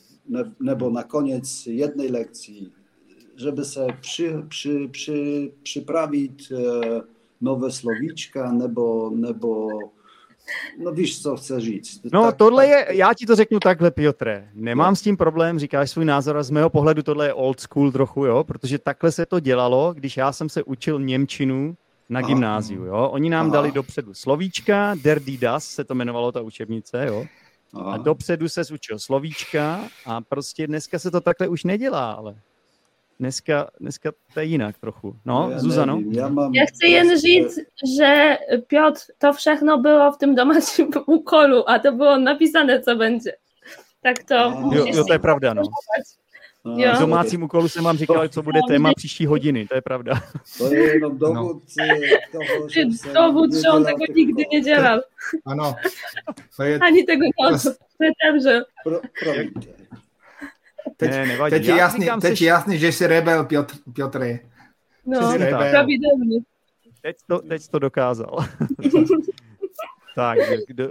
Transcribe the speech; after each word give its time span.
nebo 0.59 0.89
na 0.89 1.03
koniec 1.03 1.65
jednej 1.65 2.09
lekcji, 2.09 2.71
żeby 3.35 3.65
sobie 3.65 3.93
przy, 4.01 4.43
przy, 4.49 4.89
przy, 4.91 5.51
przyprawić 5.63 6.51
e, 6.51 6.55
nowe 7.41 7.71
slovíčka, 7.71 8.51
nebo, 8.51 9.11
nebo 9.15 9.67
No 10.83 10.91
víš, 10.91 11.21
co 11.21 11.35
chceš 11.35 11.63
říct. 11.63 12.01
No 12.13 12.23
tak, 12.23 12.37
tohle 12.37 12.67
tak... 12.67 12.69
je, 12.69 12.97
já 12.97 13.13
ti 13.13 13.25
to 13.25 13.35
řeknu 13.35 13.59
takhle, 13.59 13.91
Piotre. 13.91 14.49
Nemám 14.53 14.91
no. 14.91 14.95
s 14.95 15.01
tím 15.01 15.17
problém, 15.17 15.59
říkáš 15.59 15.91
svůj 15.91 16.05
názor 16.05 16.37
a 16.37 16.43
z 16.43 16.49
mého 16.49 16.69
pohledu 16.69 17.03
tohle 17.03 17.25
je 17.27 17.33
old 17.33 17.59
school 17.59 17.91
trochu, 17.91 18.25
jo, 18.25 18.43
protože 18.43 18.79
takhle 18.79 19.11
se 19.11 19.25
to 19.25 19.39
dělalo, 19.39 19.93
když 19.93 20.17
já 20.17 20.31
jsem 20.31 20.49
se 20.49 20.63
učil 20.63 20.99
Němčinu 20.99 21.75
na 22.09 22.19
Aha. 22.19 22.27
gymnáziu, 22.27 22.85
jo. 22.85 23.09
Oni 23.11 23.29
nám 23.29 23.45
Aha. 23.45 23.53
dali 23.53 23.71
dopředu 23.71 24.13
slovíčka, 24.13 24.95
Derdy 25.03 25.37
Das 25.37 25.65
se 25.65 25.83
to 25.83 25.93
jmenovalo 25.93 26.31
ta 26.31 26.41
učebnice, 26.41 27.05
jo. 27.07 27.25
Aha. 27.73 27.91
A 27.91 27.97
dopředu 27.97 28.49
se 28.49 28.61
učil 28.73 28.99
slovíčka 28.99 29.79
a 30.05 30.21
prostě 30.21 30.67
dneska 30.67 30.99
se 30.99 31.11
to 31.11 31.21
takhle 31.21 31.47
už 31.47 31.63
nedělá, 31.63 32.11
ale 32.11 32.35
dneska, 33.19 33.71
dneska 33.79 34.11
to 34.33 34.39
je 34.39 34.45
jinak 34.45 34.77
trochu. 34.77 35.15
No, 35.25 35.49
ja 35.51 35.59
Zuzano? 35.59 36.01
ja, 36.11 36.29
mam... 36.29 36.53
ja 36.53 36.65
chcę 36.65 36.87
jen 36.87 37.19
říct, 37.19 37.59
że 37.97 38.37
Piotr, 38.67 39.01
to 39.19 39.33
všechno 39.33 39.77
było 39.77 40.11
w 40.11 40.17
tym 40.17 40.35
domaćim 40.35 40.91
ukolu, 41.07 41.63
a 41.71 41.79
to 41.79 41.91
było 41.91 42.17
napisane, 42.17 42.81
co 42.81 42.95
będzie. 42.95 43.33
Tak 44.01 44.23
to... 44.23 44.35
Jo, 44.71 44.85
jo, 44.93 45.03
to 45.05 45.13
je 45.13 45.19
pravda, 45.19 45.53
no. 45.53 45.61
Jo. 46.65 46.95
V 46.95 46.99
domácím 46.99 47.43
úkolu 47.43 47.69
jsem 47.69 47.83
vám 47.83 47.97
říkal, 47.97 48.27
co 48.27 48.43
bude 48.43 48.59
téma 48.67 48.91
příští 48.95 49.25
hodiny, 49.25 49.67
to 49.67 49.75
je 49.75 49.81
pravda. 49.81 50.21
To 50.57 50.73
je 50.73 50.93
jenom 50.93 51.17
dovod 51.17 51.57
no. 51.77 51.89
toho, 52.31 52.69
že 52.69 52.81
Dovod, 53.13 53.53
že 53.53 53.69
on 53.69 53.85
tego 53.85 54.05
nikdy 54.15 54.45
nedělal. 54.53 55.01
Ano. 55.45 55.75
To 56.57 56.63
je... 56.63 56.79
Ani 56.79 57.03
tego 57.03 57.25
nie 57.25 57.59
To 57.97 58.03
je 58.03 58.11
tam, 58.21 58.39
že... 58.39 58.61
Pro, 58.83 59.01
Teď, 60.97 61.11
ne, 61.11 61.25
nevadí. 61.25 61.49
teď, 61.49 61.65
je 61.65 61.75
jasný, 61.75 62.07
teď 62.21 62.41
je 62.41 62.47
jasný, 62.47 62.79
že 62.79 62.91
jsi 62.91 63.07
rebel, 63.07 63.45
Piotr, 63.45 63.75
Piotr. 63.93 64.39
No, 65.05 65.19
pravidelně. 65.71 66.39
Teď 67.01 67.17
to, 67.27 67.39
teď 67.39 67.67
to 67.67 67.79
dokázal. 67.79 68.37
tak, 70.15 70.37
kdo, 70.67 70.89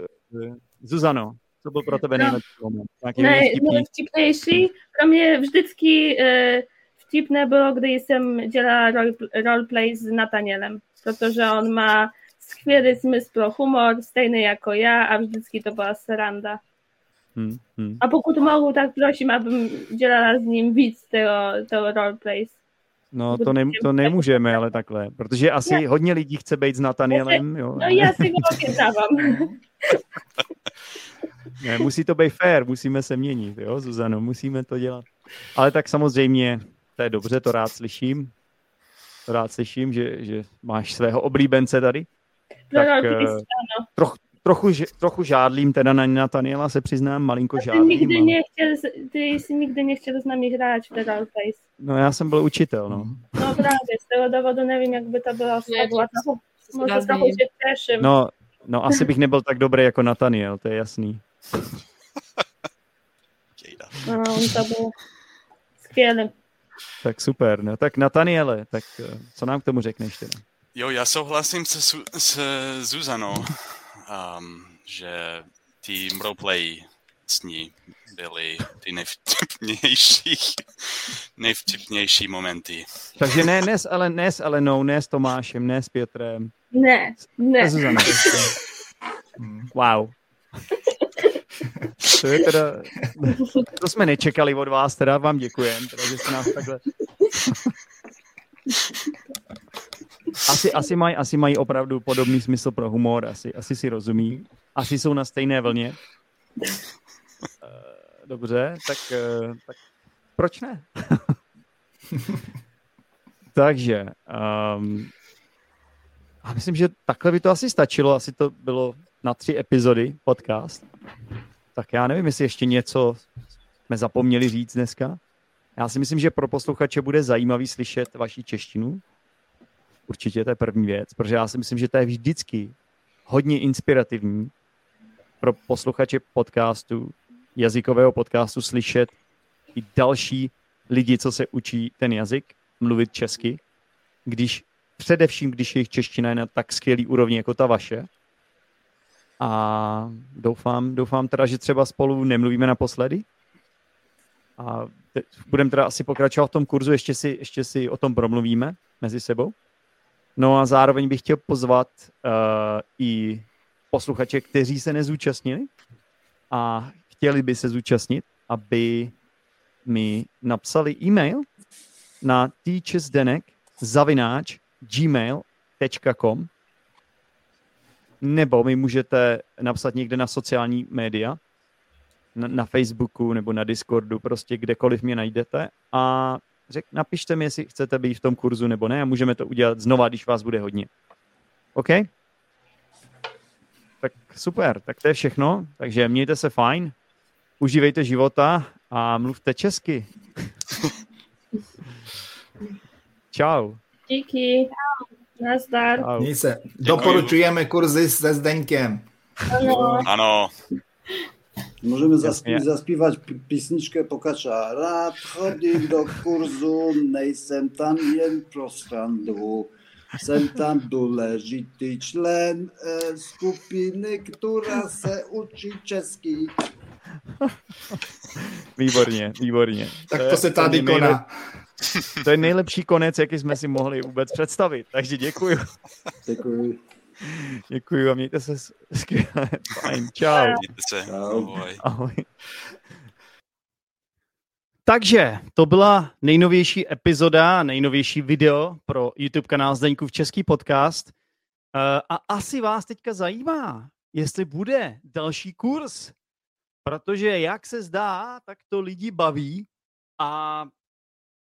Zuzano, 0.83 1.33
co 1.63 1.71
byl 1.71 1.83
pro 1.83 1.99
tebe 1.99 2.19
nejlepší 2.19 2.49
moment? 2.63 2.87
Ne, 3.19 3.41
nejvtipnější 3.73 4.71
pro 4.99 5.09
mě 5.09 5.41
vždycky 5.41 6.23
e, 6.23 6.63
vtipné 6.97 7.47
bylo, 7.47 7.73
když 7.73 8.03
jsem 8.03 8.51
dělala 8.51 8.91
role, 8.91 9.13
roleplay 9.45 9.97
s 9.97 10.05
Natanielem, 10.05 10.79
protože 11.05 11.43
on 11.51 11.73
má 11.73 12.11
skvělý 12.41 12.97
smysl 12.97 13.31
pro 13.33 13.51
humor, 13.51 14.03
stejný 14.03 14.43
jako 14.43 14.73
já 14.73 15.05
a 15.05 15.17
vždycky 15.17 15.63
to 15.63 15.71
byla 15.71 15.95
sranda. 15.95 16.59
Hmm, 17.37 17.59
hmm. 17.79 17.97
A 18.01 18.09
pokud 18.09 18.37
mohu, 18.37 18.73
tak 18.73 18.91
prosím, 18.95 19.31
abym 19.31 19.71
dělala 19.97 20.39
s 20.39 20.43
ním 20.43 20.75
víc 20.75 21.05
toho, 21.11 21.67
toho 21.71 21.93
roleplays. 21.93 22.49
No 23.13 23.39
to, 23.39 23.53
ne, 23.53 23.65
to 23.83 23.93
nemůžeme, 23.93 24.57
ale 24.57 24.71
takhle, 24.71 25.11
protože 25.11 25.51
asi 25.51 25.75
já. 25.75 25.91
hodně 25.91 26.13
lidí 26.13 26.37
chce 26.37 26.57
být 26.57 26.77
s 26.77 26.81
Natanielem. 26.81 27.57
Jo. 27.57 27.77
No 27.81 27.89
já 27.89 28.13
si 28.13 28.29
ho. 28.29 29.49
Ne, 31.65 31.79
musí 31.79 32.05
to 32.05 32.15
být 32.15 32.31
fair, 32.31 32.65
musíme 32.67 33.03
se 33.03 33.17
měnit, 33.17 33.59
jo, 33.59 33.81
Zuzano, 33.81 34.21
musíme 34.21 34.65
to 34.65 34.79
dělat. 34.79 35.05
Ale 35.57 35.71
tak 35.71 35.89
samozřejmě, 35.89 36.61
to 36.97 37.03
je 37.03 37.11
dobře, 37.11 37.41
to 37.41 37.53
rád 37.53 37.69
slyším. 37.69 38.31
To 39.27 39.33
rád 39.33 39.53
slyším, 39.53 39.93
že, 39.93 40.25
že 40.25 40.43
máš 40.63 40.95
svého 40.95 41.21
oblíbence 41.21 41.81
tady. 41.81 42.07
No, 42.73 42.85
tak, 42.85 43.05
no, 43.05 43.37
troch, 43.95 44.15
trochu, 44.45 44.71
trochu 44.99 45.23
žádlím 45.23 45.73
teda 45.73 45.93
na 45.93 46.07
Nataniela, 46.07 46.69
se 46.69 46.81
přiznám, 46.81 47.23
malinko 47.23 47.61
žádlím. 47.61 47.89
Ty, 47.89 47.95
nikdy 47.95 48.21
nechtěl, 48.21 48.91
ty 49.13 49.19
jsi 49.19 49.55
nikdy 49.55 49.83
nechtěl 49.83 50.21
s 50.21 50.25
námi 50.25 50.51
hrát 50.51 50.83
v 50.85 51.05
Face. 51.05 51.61
No 51.79 51.99
já 51.99 52.13
jsem 52.13 52.31
byl 52.31 52.45
učitel, 52.45 52.89
no. 52.89 53.05
No 53.41 53.55
právě, 53.55 53.95
z 54.01 54.09
toho 54.15 54.29
důvodu 54.29 54.67
nevím, 54.67 54.95
jak 54.95 55.05
by 55.05 55.21
to 55.21 55.35
bylo. 55.35 55.61
Možná 56.75 57.01
se 57.01 57.07
těším. 57.07 58.03
No, 58.03 58.29
no 58.67 58.85
asi 58.87 59.05
bych 59.05 59.19
nebyl 59.19 59.43
tak 59.43 59.59
dobrý 59.59 59.85
jako 59.85 60.03
Nataniel, 60.03 60.59
to 60.59 60.69
je 60.69 60.77
jasný. 60.77 61.21
No, 64.07 64.19
on 64.19 64.49
to 64.49 64.65
byl 64.65 64.91
skvělý. 65.85 66.31
Tak 67.03 67.21
super, 67.21 67.63
no 67.63 67.77
tak 67.77 67.97
Nataniele, 67.97 68.67
tak 68.71 68.85
eh, 69.01 69.19
co 69.35 69.47
nám 69.47 69.61
k 69.61 69.65
tomu 69.65 69.81
řekneš 69.81 70.17
teda? 70.19 70.39
Jo, 70.75 70.91
já 70.91 71.05
souhlasím 71.05 71.67
se, 71.67 71.99
se 72.19 72.43
Zuzanou, 72.85 73.35
um, 74.39 74.65
že 74.85 75.43
ty 75.87 76.09
roleplay 76.23 76.85
s 77.27 77.43
ní 77.43 77.73
byly 78.15 78.59
ty 78.81 78.93
nejvtipnější, 78.93 80.37
nejvtipnější 81.37 82.29
momenty. 82.29 82.85
Takže 83.19 83.45
ne 83.45 83.63
Nes, 83.63 83.87
ale 83.91 84.11
Nes, 84.11 84.41
ale 84.41 84.61
no, 84.61 84.83
ne 84.85 85.03
s 85.03 85.07
Tomášem, 85.07 85.67
ne 85.67 85.83
s 85.83 85.89
Pětrem. 85.89 86.51
Ne, 86.73 87.15
ne. 87.39 87.71
Zuzana. 87.71 88.01
Wow. 89.75 90.11
To 92.21 92.27
je 92.27 92.39
teda, 92.39 92.83
to 93.81 93.89
jsme 93.89 94.07
nečekali 94.07 94.55
od 94.55 94.69
vás, 94.69 94.95
teda 94.95 95.19
vám 95.19 95.39
děkujem, 95.39 95.89
teda, 95.89 96.07
že 96.07 96.19
jste 96.19 96.31
nás 96.33 96.53
takhle... 96.55 96.81
Asi, 100.49 100.73
asi, 100.73 100.97
mají, 100.97 101.17
asi 101.17 101.37
mají 101.37 101.57
opravdu 101.57 102.01
podobný 102.01 102.41
smysl 102.41 102.71
pro 102.71 102.91
humor, 102.91 103.27
asi, 103.27 103.55
asi 103.55 103.77
si 103.77 103.89
rozumí, 103.89 104.45
asi 104.75 104.99
jsou 104.99 105.15
na 105.15 105.25
stejné 105.25 105.61
vlně. 105.61 105.95
Eh, 106.63 108.27
dobře, 108.27 108.75
tak, 108.87 108.97
eh, 109.13 109.55
tak 109.67 109.77
proč 110.37 110.61
ne? 110.61 110.85
Takže, 113.55 114.07
um, 114.77 115.11
a 116.43 116.53
myslím, 116.53 116.75
že 116.75 116.89
takhle 117.05 117.33
by 117.33 117.41
to 117.41 117.51
asi 117.51 117.71
stačilo, 117.71 118.15
asi 118.15 118.33
to 118.33 118.51
bylo 118.51 118.95
na 119.23 119.35
tři 119.35 119.59
epizody 119.59 120.17
podcast. 120.25 120.87
Tak 121.75 121.93
já 121.93 122.07
nevím, 122.07 122.27
jestli 122.27 122.45
ještě 122.45 122.67
něco 122.67 123.17
jsme 123.87 123.97
zapomněli 123.97 124.49
říct 124.49 124.75
dneska. 124.75 125.19
Já 125.77 125.89
si 125.89 125.99
myslím, 125.99 126.19
že 126.19 126.31
pro 126.31 126.49
posluchače 126.49 127.03
bude 127.03 127.23
zajímavý 127.23 127.67
slyšet 127.67 128.15
vaši 128.15 128.45
češtinu. 128.45 129.01
Určitě 130.07 130.45
to 130.45 130.51
je 130.51 130.55
první 130.55 130.87
věc, 130.87 131.15
protože 131.15 131.35
já 131.35 131.49
si 131.49 131.59
myslím, 131.59 131.79
že 131.79 131.89
to 131.89 131.97
je 131.97 132.07
vždycky 132.07 132.75
hodně 133.25 133.61
inspirativní 133.61 134.51
pro 135.41 135.53
posluchače 135.53 136.21
podcastu, 136.33 137.11
jazykového 137.57 138.13
podcastu 138.13 138.63
slyšet 138.63 139.09
i 139.77 139.85
další 139.97 140.51
lidi, 140.91 141.19
co 141.19 141.33
se 141.33 141.47
učí 141.47 141.93
ten 141.99 142.13
jazyk, 142.13 142.45
mluvit 142.81 143.13
česky, 143.13 143.59
když 144.25 144.65
především, 144.97 145.51
když 145.51 145.77
jejich 145.77 145.89
čeština 145.89 146.29
je 146.29 146.35
na 146.35 146.47
tak 146.47 146.73
skvělý 146.73 147.07
úrovni 147.07 147.37
jako 147.37 147.55
ta 147.55 147.67
vaše, 147.67 148.07
a 149.41 150.11
doufám, 150.37 150.95
doufám 150.95 151.29
teda, 151.29 151.47
že 151.47 151.59
třeba 151.59 151.87
spolu 151.87 152.25
nemluvíme 152.25 152.67
naposledy. 152.67 153.25
A 154.59 154.87
budeme 155.47 155.71
teda 155.71 155.85
asi 155.85 156.05
pokračovat 156.05 156.47
v 156.47 156.51
tom 156.51 156.67
kurzu, 156.67 156.93
ještě 156.93 157.15
si, 157.15 157.37
ještě 157.39 157.65
si 157.65 157.89
o 157.89 157.97
tom 157.97 158.15
promluvíme 158.15 158.75
mezi 159.01 159.21
sebou. 159.21 159.53
No 160.37 160.59
a 160.59 160.67
zároveň 160.67 161.09
bych 161.09 161.21
chtěl 161.21 161.37
pozvat 161.47 161.89
uh, 162.25 162.31
i 162.99 163.43
posluchače, 163.91 164.41
kteří 164.41 164.81
se 164.81 164.93
nezúčastnili 164.93 165.67
a 166.51 166.91
chtěli 167.13 167.43
by 167.43 167.55
se 167.55 167.69
zúčastnit, 167.69 168.25
aby 168.49 169.11
mi 169.87 170.25
napsali 170.43 170.97
e-mail 171.03 171.41
na 172.23 172.53
teachersdenek 172.65 173.45
zavináč 173.81 174.59
gmail.com 174.81 176.47
nebo 178.21 178.65
mi 178.65 178.77
můžete 178.77 179.43
napsat 179.61 179.95
někde 179.95 180.17
na 180.17 180.27
sociální 180.27 180.87
média, 180.91 181.37
na, 182.35 182.49
na 182.49 182.65
Facebooku 182.65 183.33
nebo 183.33 183.53
na 183.53 183.65
Discordu, 183.65 184.19
prostě 184.19 184.57
kdekoliv 184.57 185.03
mě 185.03 185.17
najdete. 185.17 185.69
A 185.93 186.39
řek, 186.69 186.85
napište 186.93 187.37
mi, 187.37 187.45
jestli 187.45 187.65
chcete 187.65 187.99
být 187.99 188.15
v 188.15 188.21
tom 188.21 188.35
kurzu 188.35 188.67
nebo 188.67 188.89
ne 188.89 189.03
a 189.03 189.05
můžeme 189.05 189.35
to 189.35 189.47
udělat 189.47 189.81
znova, 189.81 190.09
když 190.09 190.27
vás 190.27 190.43
bude 190.43 190.61
hodně. 190.61 190.87
OK? 191.75 191.89
Tak 194.01 194.13
super, 194.37 194.81
tak 194.81 195.03
to 195.03 195.09
je 195.09 195.15
všechno. 195.15 195.67
Takže 195.77 196.09
mějte 196.09 196.37
se 196.37 196.51
fajn, 196.51 196.93
užívejte 197.59 198.05
života 198.05 198.67
a 198.91 199.19
mluvte 199.19 199.55
česky. 199.55 200.07
Čau. 203.31 203.75
Díky. 204.09 204.69
Nazdar. 205.41 206.21
Měj 206.21 206.35
se. 206.35 206.61
Doporučujeme 206.79 207.65
kurzy 207.65 208.11
se 208.11 208.35
Zdeňkem. 208.35 209.01
Ano. 209.59 209.99
Ano. 210.07 210.49
Możemy 211.85 212.19
zaśpiewać 212.65 213.19
pieśniczkę 213.49 214.05
Pokacza. 214.05 214.75
Rad 214.75 215.19
chodzi 215.19 215.89
do 215.89 216.05
kurzu, 216.23 216.93
nejsem 217.11 217.71
tam 217.71 217.97
jen 218.17 218.45
prostrandu. 218.53 219.69
Jsem 220.25 220.49
tam 220.49 220.81
důležitý 220.89 221.99
člen 221.99 222.71
e, 222.83 223.17
skupiny, 223.17 224.19
která 224.19 224.89
se 224.89 225.25
učí 225.31 225.71
český. 225.85 226.47
Výborně, 228.79 229.33
výborně. 229.41 229.89
Tak 230.11 230.23
to, 230.23 230.31
to 230.31 230.37
se 230.37 230.51
tady 230.51 230.83
koná. 230.83 231.27
To 232.25 232.31
je 232.31 232.37
nejlepší 232.37 232.83
konec, 232.83 233.19
jaký 233.19 233.39
jsme 233.39 233.57
si 233.57 233.69
mohli 233.69 234.01
vůbec 234.01 234.33
představit. 234.33 234.87
Takže 234.93 235.17
děkuji. 235.17 235.59
Děkuji. 236.27 236.79
Děkuji 237.69 238.11
a 238.11 238.15
mějte 238.15 238.41
se 238.41 238.57
skvěle. 238.93 239.51
Fajn, 239.81 240.09
čau. 240.13 240.45
Mějte 240.45 240.83
se. 240.89 241.13
Ahoj. 241.13 241.77
Ahoj. 241.81 242.15
Takže 244.85 245.39
to 245.55 245.67
byla 245.67 246.13
nejnovější 246.23 246.93
epizoda, 246.93 247.63
nejnovější 247.63 248.23
video 248.23 248.77
pro 248.87 249.13
YouTube 249.17 249.47
kanál 249.47 249.77
Zdeňkův 249.77 250.13
Český 250.13 250.45
podcast. 250.45 251.13
Eh, 251.77 252.01
a 252.09 252.15
asi 252.29 252.61
vás 252.61 252.85
teďka 252.85 253.15
zajímá, 253.15 253.89
jestli 254.13 254.45
bude 254.45 255.01
další 255.05 255.55
kurz, 255.55 256.13
protože 256.83 257.41
jak 257.41 257.67
se 257.67 257.83
zdá, 257.83 258.41
tak 258.41 258.59
to 258.69 258.81
lidi 258.81 259.11
baví 259.11 259.67
a 260.19 260.65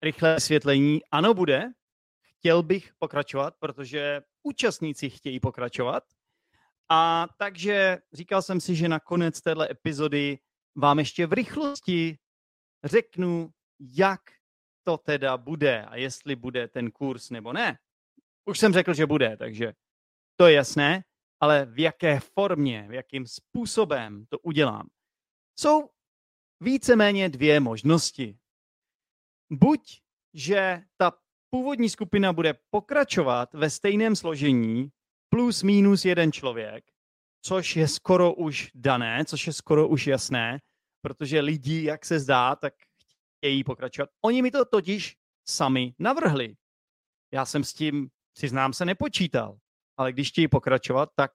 rychlé 0.04 0.36
vysvětlení, 0.36 1.02
ano 1.12 1.34
bude, 1.34 1.72
chtěl 2.22 2.64
bych 2.64 2.92
pokračovat, 3.00 3.54
protože 3.60 4.22
účastníci 4.44 5.10
chtějí 5.10 5.40
pokračovat. 5.40 6.04
A 6.90 7.28
takže 7.38 7.98
říkal 8.14 8.42
jsem 8.42 8.62
si, 8.62 8.76
že 8.76 8.90
na 8.90 9.00
konec 9.00 9.42
téhle 9.42 9.68
epizody 9.72 10.40
vám 10.76 11.00
ještě 11.00 11.28
v 11.28 11.34
rychlosti 11.34 12.18
řeknu, 12.84 13.54
jak 13.80 14.22
to 14.84 14.98
teda 14.98 15.38
bude 15.38 15.86
a 15.86 15.96
jestli 15.96 16.36
bude 16.36 16.68
ten 16.68 16.92
kurz 16.92 17.30
nebo 17.30 17.54
ne. 17.54 17.80
Už 18.46 18.60
jsem 18.60 18.74
řekl, 18.74 18.94
že 18.94 19.06
bude, 19.06 19.38
takže 19.38 19.74
to 20.36 20.48
je 20.48 20.54
jasné, 20.54 21.04
ale 21.40 21.66
v 21.66 21.80
jaké 21.80 22.20
formě, 22.20 22.86
v 22.90 22.94
jakým 22.94 23.28
způsobem 23.28 24.26
to 24.26 24.40
udělám. 24.40 24.90
Jsou 25.60 25.90
víceméně 26.60 27.30
dvě 27.30 27.60
možnosti. 27.60 28.40
Buď, 29.50 30.02
že 30.34 30.84
ta 30.98 31.21
původní 31.54 31.90
skupina 31.90 32.34
bude 32.34 32.54
pokračovat 32.70 33.54
ve 33.54 33.70
stejném 33.70 34.16
složení 34.16 34.90
plus 35.30 35.64
minus 35.64 36.06
jeden 36.06 36.32
člověk, 36.32 36.86
což 37.42 37.76
je 37.76 37.88
skoro 37.88 38.34
už 38.34 38.72
dané, 38.76 39.26
což 39.26 39.48
je 39.48 39.54
skoro 39.54 39.88
už 39.88 40.08
jasné, 40.08 40.60
protože 41.02 41.40
lidi, 41.40 41.84
jak 41.84 42.06
se 42.06 42.20
zdá, 42.20 42.56
tak 42.56 42.74
chtějí 43.38 43.64
pokračovat. 43.64 44.10
Oni 44.26 44.42
mi 44.42 44.52
to 44.52 44.66
totiž 44.66 45.18
sami 45.50 45.94
navrhli. 46.00 46.56
Já 47.34 47.46
jsem 47.46 47.64
s 47.64 47.74
tím, 47.74 48.10
přiznám 48.34 48.74
se, 48.74 48.86
nepočítal. 48.86 49.58
Ale 49.98 50.14
když 50.14 50.30
chtějí 50.30 50.48
pokračovat, 50.48 51.10
tak 51.16 51.32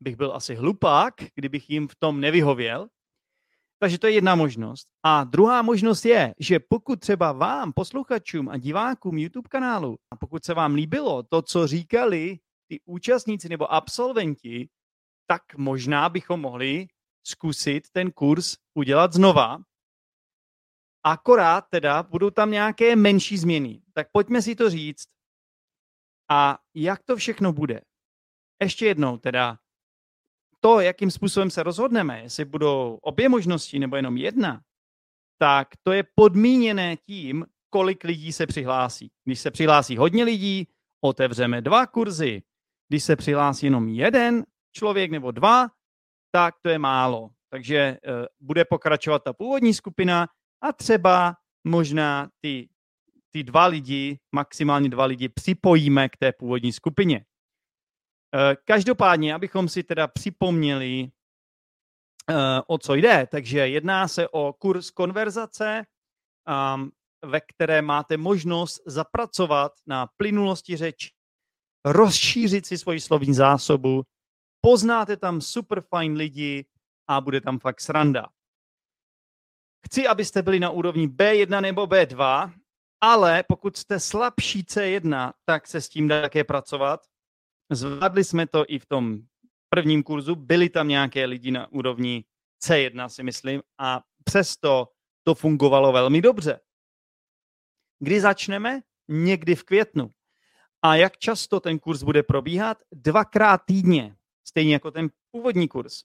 bych 0.00 0.16
byl 0.16 0.32
asi 0.34 0.54
hlupák, 0.54 1.14
kdybych 1.34 1.70
jim 1.70 1.88
v 1.88 1.94
tom 1.94 2.20
nevyhověl. 2.20 2.88
Takže 3.78 3.98
to 3.98 4.06
je 4.06 4.12
jedna 4.12 4.34
možnost. 4.34 4.88
A 5.02 5.24
druhá 5.24 5.62
možnost 5.62 6.04
je, 6.04 6.34
že 6.40 6.60
pokud 6.60 7.00
třeba 7.00 7.32
vám, 7.32 7.72
posluchačům 7.72 8.48
a 8.48 8.56
divákům 8.56 9.18
YouTube 9.18 9.48
kanálu, 9.48 9.98
a 10.10 10.16
pokud 10.16 10.44
se 10.44 10.54
vám 10.54 10.74
líbilo 10.74 11.22
to, 11.22 11.42
co 11.42 11.66
říkali 11.66 12.38
ty 12.68 12.80
účastníci 12.84 13.48
nebo 13.48 13.72
absolventi, 13.72 14.68
tak 15.26 15.42
možná 15.56 16.08
bychom 16.08 16.40
mohli 16.40 16.86
zkusit 17.26 17.90
ten 17.92 18.10
kurz 18.10 18.56
udělat 18.74 19.12
znova. 19.12 19.58
Akorát 21.04 21.64
teda 21.70 22.02
budou 22.02 22.30
tam 22.30 22.50
nějaké 22.50 22.96
menší 22.96 23.38
změny. 23.38 23.82
Tak 23.92 24.08
pojďme 24.12 24.42
si 24.42 24.54
to 24.54 24.70
říct. 24.70 25.08
A 26.30 26.58
jak 26.74 27.02
to 27.02 27.16
všechno 27.16 27.52
bude? 27.52 27.80
Ještě 28.62 28.86
jednou 28.86 29.18
teda, 29.18 29.58
to, 30.66 30.80
jakým 30.80 31.10
způsobem 31.10 31.50
se 31.50 31.62
rozhodneme, 31.62 32.22
jestli 32.22 32.44
budou 32.44 32.98
obě 33.02 33.28
možnosti 33.28 33.78
nebo 33.78 33.96
jenom 33.96 34.16
jedna, 34.16 34.60
tak 35.38 35.68
to 35.82 35.92
je 35.92 36.04
podmíněné 36.14 36.96
tím, 36.96 37.46
kolik 37.70 38.04
lidí 38.04 38.32
se 38.32 38.46
přihlásí. 38.46 39.10
Když 39.24 39.40
se 39.40 39.50
přihlásí 39.50 39.96
hodně 39.96 40.24
lidí, 40.24 40.68
otevřeme 41.04 41.62
dva 41.62 41.86
kurzy. 41.86 42.42
Když 42.88 43.04
se 43.04 43.16
přihlásí 43.16 43.66
jenom 43.66 43.88
jeden 43.88 44.44
člověk 44.72 45.10
nebo 45.10 45.30
dva, 45.30 45.68
tak 46.34 46.54
to 46.62 46.68
je 46.68 46.78
málo. 46.78 47.30
Takže 47.52 47.98
uh, 48.06 48.26
bude 48.40 48.64
pokračovat 48.64 49.22
ta 49.24 49.32
původní 49.32 49.74
skupina 49.74 50.28
a 50.62 50.72
třeba 50.72 51.36
možná 51.64 52.28
ty, 52.40 52.68
ty 53.30 53.42
dva 53.42 53.66
lidi, 53.66 54.18
maximálně 54.34 54.88
dva 54.88 55.04
lidi 55.04 55.28
připojíme 55.28 56.08
k 56.08 56.16
té 56.16 56.32
původní 56.32 56.72
skupině. 56.72 57.24
Uh, 58.34 58.40
každopádně, 58.64 59.34
abychom 59.34 59.68
si 59.68 59.82
teda 59.82 60.06
připomněli, 60.06 61.10
uh, 62.30 62.36
o 62.66 62.78
co 62.78 62.94
jde, 62.94 63.26
takže 63.30 63.58
jedná 63.58 64.08
se 64.08 64.28
o 64.28 64.52
kurz 64.52 64.90
konverzace, 64.90 65.86
um, 66.74 66.92
ve 67.24 67.40
které 67.40 67.82
máte 67.82 68.16
možnost 68.16 68.82
zapracovat 68.86 69.72
na 69.86 70.06
plynulosti 70.16 70.76
řeči, 70.76 71.10
rozšířit 71.84 72.66
si 72.66 72.78
svoji 72.78 73.00
slovní 73.00 73.34
zásobu, 73.34 74.02
poznáte 74.60 75.16
tam 75.16 75.40
super 75.40 75.80
fajn 75.80 76.12
lidi 76.12 76.66
a 77.08 77.20
bude 77.20 77.40
tam 77.40 77.58
fakt 77.58 77.80
sranda. 77.80 78.26
Chci, 79.86 80.06
abyste 80.06 80.42
byli 80.42 80.60
na 80.60 80.70
úrovni 80.70 81.08
B1 81.08 81.60
nebo 81.60 81.86
B2, 81.86 82.52
ale 83.00 83.44
pokud 83.48 83.76
jste 83.76 84.00
slabší 84.00 84.62
C1, 84.62 85.32
tak 85.44 85.66
se 85.66 85.80
s 85.80 85.88
tím 85.88 86.08
dá 86.08 86.22
také 86.22 86.44
pracovat. 86.44 87.06
Zvládli 87.70 88.24
jsme 88.24 88.46
to 88.46 88.64
i 88.68 88.78
v 88.78 88.86
tom 88.86 89.18
prvním 89.68 90.02
kurzu, 90.02 90.34
byli 90.34 90.68
tam 90.68 90.88
nějaké 90.88 91.24
lidi 91.24 91.50
na 91.50 91.72
úrovni 91.72 92.24
C1, 92.64 93.08
si 93.08 93.22
myslím, 93.22 93.62
a 93.78 94.02
přesto 94.24 94.88
to 95.22 95.34
fungovalo 95.34 95.92
velmi 95.92 96.22
dobře. 96.22 96.60
Kdy 97.98 98.20
začneme? 98.20 98.80
Někdy 99.08 99.54
v 99.54 99.64
květnu. 99.64 100.10
A 100.82 100.96
jak 100.96 101.18
často 101.18 101.60
ten 101.60 101.78
kurz 101.78 102.02
bude 102.02 102.22
probíhat? 102.22 102.78
Dvakrát 102.92 103.60
týdně, 103.66 104.16
stejně 104.44 104.72
jako 104.72 104.90
ten 104.90 105.08
původní 105.30 105.68
kurz. 105.68 106.02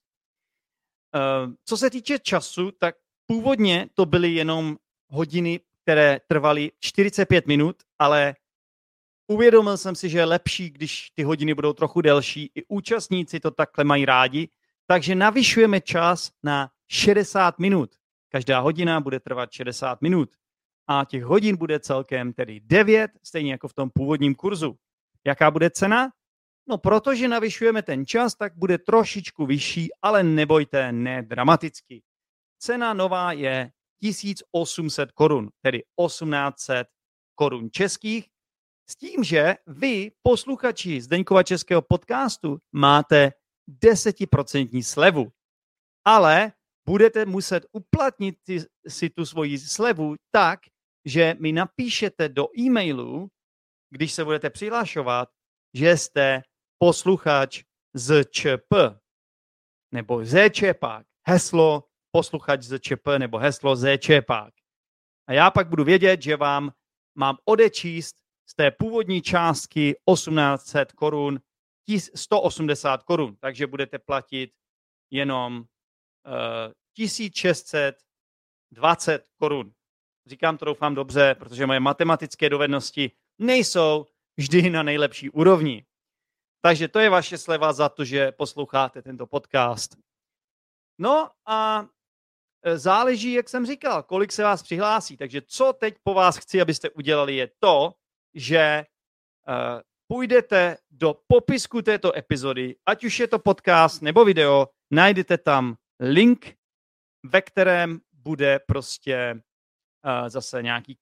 Eh, 1.15 1.47
co 1.65 1.78
se 1.78 1.89
týče 1.89 2.19
času, 2.19 2.71
tak 2.71 2.95
původně 3.26 3.89
to 3.93 4.06
byly 4.06 4.34
jenom 4.34 4.78
hodiny, 5.08 5.60
které 5.84 6.19
trvaly 6.28 6.71
45 6.80 7.47
minut, 7.47 7.76
ale 8.00 8.36
uvědomil 9.31 9.77
jsem 9.77 9.95
si, 9.95 10.09
že 10.09 10.17
je 10.17 10.25
lepší, 10.25 10.69
když 10.69 11.11
ty 11.15 11.23
hodiny 11.23 11.53
budou 11.53 11.73
trochu 11.73 12.01
delší. 12.01 12.51
I 12.55 12.63
účastníci 12.67 13.39
to 13.39 13.51
takhle 13.51 13.83
mají 13.83 14.05
rádi, 14.05 14.49
takže 14.85 15.15
navyšujeme 15.15 15.81
čas 15.81 16.31
na 16.43 16.69
60 16.87 17.59
minut. 17.59 17.95
Každá 18.29 18.59
hodina 18.59 18.99
bude 18.99 19.19
trvat 19.19 19.51
60 19.51 20.01
minut. 20.01 20.29
A 20.87 21.05
těch 21.05 21.23
hodin 21.23 21.57
bude 21.57 21.79
celkem 21.79 22.33
tedy 22.33 22.59
9, 22.63 23.11
stejně 23.23 23.51
jako 23.51 23.67
v 23.67 23.73
tom 23.73 23.89
původním 23.89 24.35
kurzu. 24.35 24.75
Jaká 25.25 25.51
bude 25.51 25.69
cena? 25.69 26.11
No, 26.67 26.77
protože 26.77 27.27
navyšujeme 27.27 27.81
ten 27.81 28.05
čas, 28.05 28.35
tak 28.35 28.53
bude 28.55 28.77
trošičku 28.77 29.45
vyšší, 29.45 29.89
ale 30.01 30.23
nebojte, 30.23 30.91
ne 30.91 31.21
dramaticky. 31.21 32.03
Cena 32.59 32.93
nová 32.93 33.31
je 33.31 33.71
1800 34.01 35.11
korun, 35.11 35.49
tedy 35.61 35.83
1800 36.07 36.87
korun 37.35 37.69
českých, 37.71 38.25
s 38.91 38.95
tím, 38.95 39.23
že 39.23 39.56
vy, 39.67 40.12
posluchači 40.23 41.01
Zdeňkova 41.01 41.43
českého 41.43 41.82
podcastu, 41.82 42.60
máte 42.71 43.32
desetiprocentní 43.67 44.84
slevu. 44.84 45.32
Ale 46.06 46.54
budete 46.86 47.25
muset 47.25 47.65
uplatnit 47.71 48.36
si 48.88 49.10
tu 49.10 49.25
svoji 49.25 49.60
slevu 49.60 50.15
tak, 50.32 50.60
že 51.06 51.36
mi 51.39 51.51
napíšete 51.51 52.30
do 52.30 52.47
e-mailu, 52.60 53.27
když 53.89 54.13
se 54.13 54.25
budete 54.25 54.49
přihlašovat, 54.49 55.30
že 55.73 55.97
jste 55.97 56.41
posluchač 56.77 57.63
z 57.93 58.25
ČP 58.32 58.73
nebo 59.91 60.25
ZČPák. 60.25 61.06
Heslo 61.27 61.84
posluchač 62.12 62.63
z 62.63 62.80
ČP 62.80 63.08
nebo 63.17 63.38
heslo 63.38 63.75
ZČPák. 63.75 64.54
A 65.27 65.34
já 65.34 65.51
pak 65.51 65.69
budu 65.69 65.84
vědět, 65.84 66.21
že 66.21 66.38
vám 66.38 66.71
mám 67.15 67.38
odečíst 67.45 68.20
z 68.51 68.55
té 68.55 68.71
původní 68.71 69.21
částky 69.21 69.95
1800 70.13 70.91
korun 70.91 71.39
180 72.15 73.03
korun, 73.03 73.35
takže 73.39 73.67
budete 73.67 73.99
platit 73.99 74.51
jenom 75.11 75.59
uh, 75.59 75.65
eh, 76.69 76.73
1620 76.93 79.27
korun. 79.37 79.73
Říkám 80.27 80.57
to 80.57 80.65
doufám 80.65 80.95
dobře, 80.95 81.35
protože 81.39 81.65
moje 81.65 81.79
matematické 81.79 82.49
dovednosti 82.49 83.11
nejsou 83.39 84.05
vždy 84.37 84.69
na 84.69 84.83
nejlepší 84.83 85.29
úrovni. 85.29 85.85
Takže 86.61 86.87
to 86.87 86.99
je 86.99 87.09
vaše 87.09 87.37
sleva 87.37 87.73
za 87.73 87.89
to, 87.89 88.05
že 88.05 88.31
posloucháte 88.31 89.01
tento 89.01 89.27
podcast. 89.27 89.97
No 90.99 91.29
a 91.45 91.87
e, 92.63 92.77
záleží, 92.77 93.33
jak 93.33 93.49
jsem 93.49 93.65
říkal, 93.65 94.03
kolik 94.03 94.31
se 94.31 94.43
vás 94.43 94.63
přihlásí. 94.63 95.17
Takže 95.17 95.41
co 95.41 95.73
teď 95.73 95.95
po 96.03 96.13
vás 96.13 96.37
chci, 96.37 96.61
abyste 96.61 96.89
udělali, 96.89 97.35
je 97.35 97.51
to, 97.59 97.93
že 98.33 98.85
uh, 99.47 99.81
půjdete 100.07 100.77
do 100.91 101.15
popisku 101.27 101.81
této 101.81 102.17
epizody, 102.17 102.75
ať 102.85 103.03
už 103.03 103.19
je 103.19 103.27
to 103.27 103.39
podcast 103.39 104.01
nebo 104.01 104.25
video, 104.25 104.67
najdete 104.91 105.37
tam 105.37 105.75
link, 105.99 106.57
ve 107.23 107.41
kterém 107.41 107.99
bude 108.13 108.59
prostě 108.59 109.41
uh, 110.05 110.29
zase 110.29 110.63
nějaký 110.63 110.97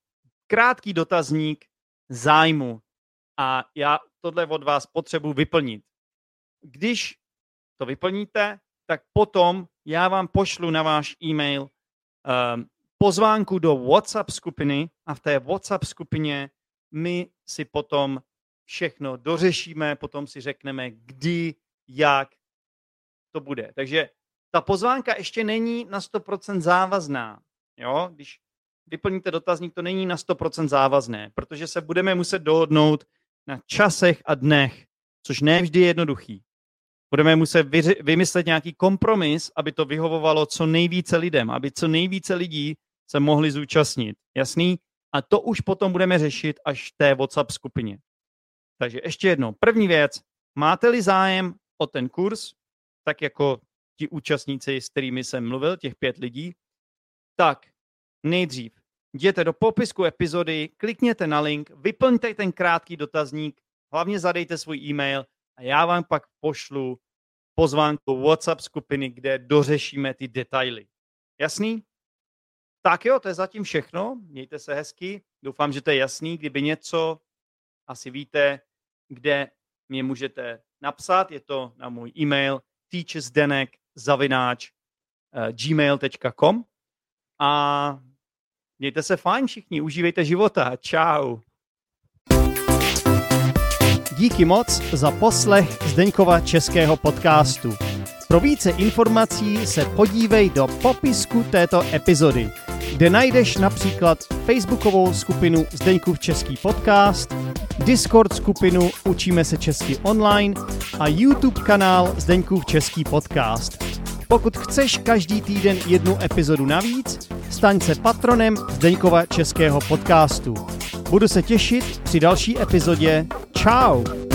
krátký 0.47 0.93
dotazník 0.93 1.65
zájmu. 2.09 2.81
A 3.37 3.65
já 3.75 3.99
tohle 4.21 4.45
od 4.45 4.63
vás 4.63 4.85
potřebuji 4.85 5.33
vyplnit. 5.33 5.83
Když 6.61 7.17
to 7.77 7.85
vyplníte, 7.85 8.59
tak 8.85 9.01
potom 9.13 9.67
já 9.85 10.07
vám 10.07 10.27
pošlu 10.27 10.71
na 10.71 10.83
váš 10.83 11.15
e-mail 11.23 11.61
um, 11.61 12.69
pozvánku 12.97 13.59
do 13.59 13.77
WhatsApp 13.77 14.29
skupiny 14.29 14.89
a 15.05 15.15
v 15.15 15.19
té 15.19 15.39
WhatsApp 15.39 15.83
skupině 15.83 16.49
my 16.91 17.29
si 17.45 17.65
potom 17.65 18.21
všechno 18.65 19.17
dořešíme, 19.17 19.95
potom 19.95 20.27
si 20.27 20.41
řekneme, 20.41 20.91
kdy, 20.91 21.55
jak 21.87 22.29
to 23.31 23.39
bude. 23.39 23.71
Takže 23.75 24.09
ta 24.51 24.61
pozvánka 24.61 25.17
ještě 25.17 25.43
není 25.43 25.85
na 25.85 25.99
100% 25.99 26.59
závazná. 26.59 27.41
Jo? 27.77 28.09
Když 28.13 28.39
vyplníte 28.87 29.31
dotazník, 29.31 29.73
to 29.73 29.81
není 29.81 30.05
na 30.05 30.15
100% 30.15 30.67
závazné, 30.67 31.31
protože 31.33 31.67
se 31.67 31.81
budeme 31.81 32.15
muset 32.15 32.39
dohodnout 32.39 33.03
na 33.47 33.61
časech 33.65 34.21
a 34.25 34.35
dnech, 34.35 34.85
což 35.23 35.41
ne 35.41 35.61
vždy 35.61 35.79
je 35.79 35.87
jednoduchý. 35.87 36.43
Budeme 37.11 37.35
muset 37.35 37.67
vymyslet 38.01 38.45
nějaký 38.45 38.73
kompromis, 38.73 39.51
aby 39.55 39.71
to 39.71 39.85
vyhovovalo 39.85 40.45
co 40.45 40.65
nejvíce 40.65 41.17
lidem, 41.17 41.51
aby 41.51 41.71
co 41.71 41.87
nejvíce 41.87 42.35
lidí 42.35 42.75
se 43.07 43.19
mohli 43.19 43.51
zúčastnit. 43.51 44.17
Jasný? 44.37 44.79
A 45.13 45.21
to 45.21 45.41
už 45.41 45.61
potom 45.61 45.91
budeme 45.91 46.19
řešit 46.19 46.59
až 46.65 46.91
v 46.91 46.97
té 46.97 47.15
WhatsApp 47.15 47.51
skupině. 47.51 47.97
Takže 48.77 48.99
ještě 49.03 49.27
jednou. 49.27 49.51
První 49.59 49.87
věc. 49.87 50.21
Máte-li 50.55 51.01
zájem 51.01 51.55
o 51.77 51.87
ten 51.87 52.09
kurz, 52.09 52.53
tak 53.03 53.21
jako 53.21 53.61
ti 53.99 54.09
účastníci, 54.09 54.81
s 54.81 54.89
kterými 54.89 55.23
jsem 55.23 55.49
mluvil, 55.49 55.77
těch 55.77 55.95
pět 55.95 56.17
lidí, 56.17 56.55
tak 57.35 57.65
nejdřív 58.23 58.79
jděte 59.13 59.43
do 59.43 59.53
popisku 59.53 60.05
epizody, 60.05 60.69
klikněte 60.77 61.27
na 61.27 61.39
link, 61.39 61.69
vyplňte 61.69 62.33
ten 62.33 62.51
krátký 62.51 62.97
dotazník, 62.97 63.61
hlavně 63.93 64.19
zadejte 64.19 64.57
svůj 64.57 64.77
e-mail 64.77 65.25
a 65.57 65.61
já 65.61 65.85
vám 65.85 66.03
pak 66.03 66.23
pošlu 66.39 66.99
pozvánku 67.55 68.21
WhatsApp 68.21 68.61
skupiny, 68.61 69.09
kde 69.09 69.39
dořešíme 69.39 70.13
ty 70.13 70.27
detaily. 70.27 70.87
Jasný? 71.39 71.83
Tak 72.81 73.05
jo, 73.05 73.19
to 73.19 73.27
je 73.27 73.33
zatím 73.33 73.63
všechno. 73.63 74.21
Mějte 74.27 74.59
se 74.59 74.73
hezky. 74.73 75.21
Doufám, 75.43 75.71
že 75.71 75.81
to 75.81 75.89
je 75.89 75.95
jasný. 75.95 76.37
Kdyby 76.37 76.61
něco, 76.61 77.19
asi 77.87 78.09
víte, 78.11 78.59
kde 79.07 79.51
mě 79.89 80.03
můžete 80.03 80.61
napsat. 80.81 81.31
Je 81.31 81.39
to 81.39 81.73
na 81.77 81.89
můj 81.89 82.11
e-mail 82.17 82.61
teachersdenek 82.91 83.69
zavináč 83.95 84.71
uh, 85.35 85.47
gmail.com 85.47 86.63
a 87.39 87.99
mějte 88.79 89.03
se 89.03 89.17
fajn 89.17 89.47
všichni, 89.47 89.81
užívejte 89.81 90.25
života. 90.25 90.75
Čau. 90.75 91.37
Díky 94.17 94.45
moc 94.45 94.81
za 94.93 95.11
poslech 95.11 95.69
Zdeňkova 95.83 96.39
českého 96.39 96.97
podcastu. 96.97 97.73
Pro 98.27 98.39
více 98.39 98.69
informací 98.71 99.67
se 99.67 99.85
podívej 99.85 100.49
do 100.49 100.67
popisku 100.67 101.43
této 101.43 101.83
epizody, 101.93 102.49
kde 102.93 103.09
najdeš 103.09 103.57
například 103.57 104.19
facebookovou 104.45 105.13
skupinu 105.13 105.65
Zdeňkův 105.71 106.19
český 106.19 106.57
podcast, 106.61 107.35
Discord 107.79 108.33
skupinu 108.33 108.89
Učíme 109.05 109.45
se 109.45 109.57
česky 109.57 109.97
online 110.03 110.55
a 110.99 111.07
YouTube 111.07 111.61
kanál 111.61 112.13
Zdeňkův 112.17 112.65
český 112.65 113.03
podcast. 113.03 113.83
Pokud 114.27 114.57
chceš 114.57 114.97
každý 114.97 115.41
týden 115.41 115.77
jednu 115.87 116.17
epizodu 116.23 116.65
navíc, 116.65 117.29
staň 117.49 117.79
se 117.79 117.95
patronem 117.95 118.55
Zdeňkova 118.69 119.25
českého 119.25 119.79
podcastu. 119.87 120.53
Budu 121.09 121.27
se 121.27 121.41
těšit 121.41 122.01
při 122.03 122.19
další 122.19 122.61
epizodě. 122.61 123.25
Ciao! 123.57 124.28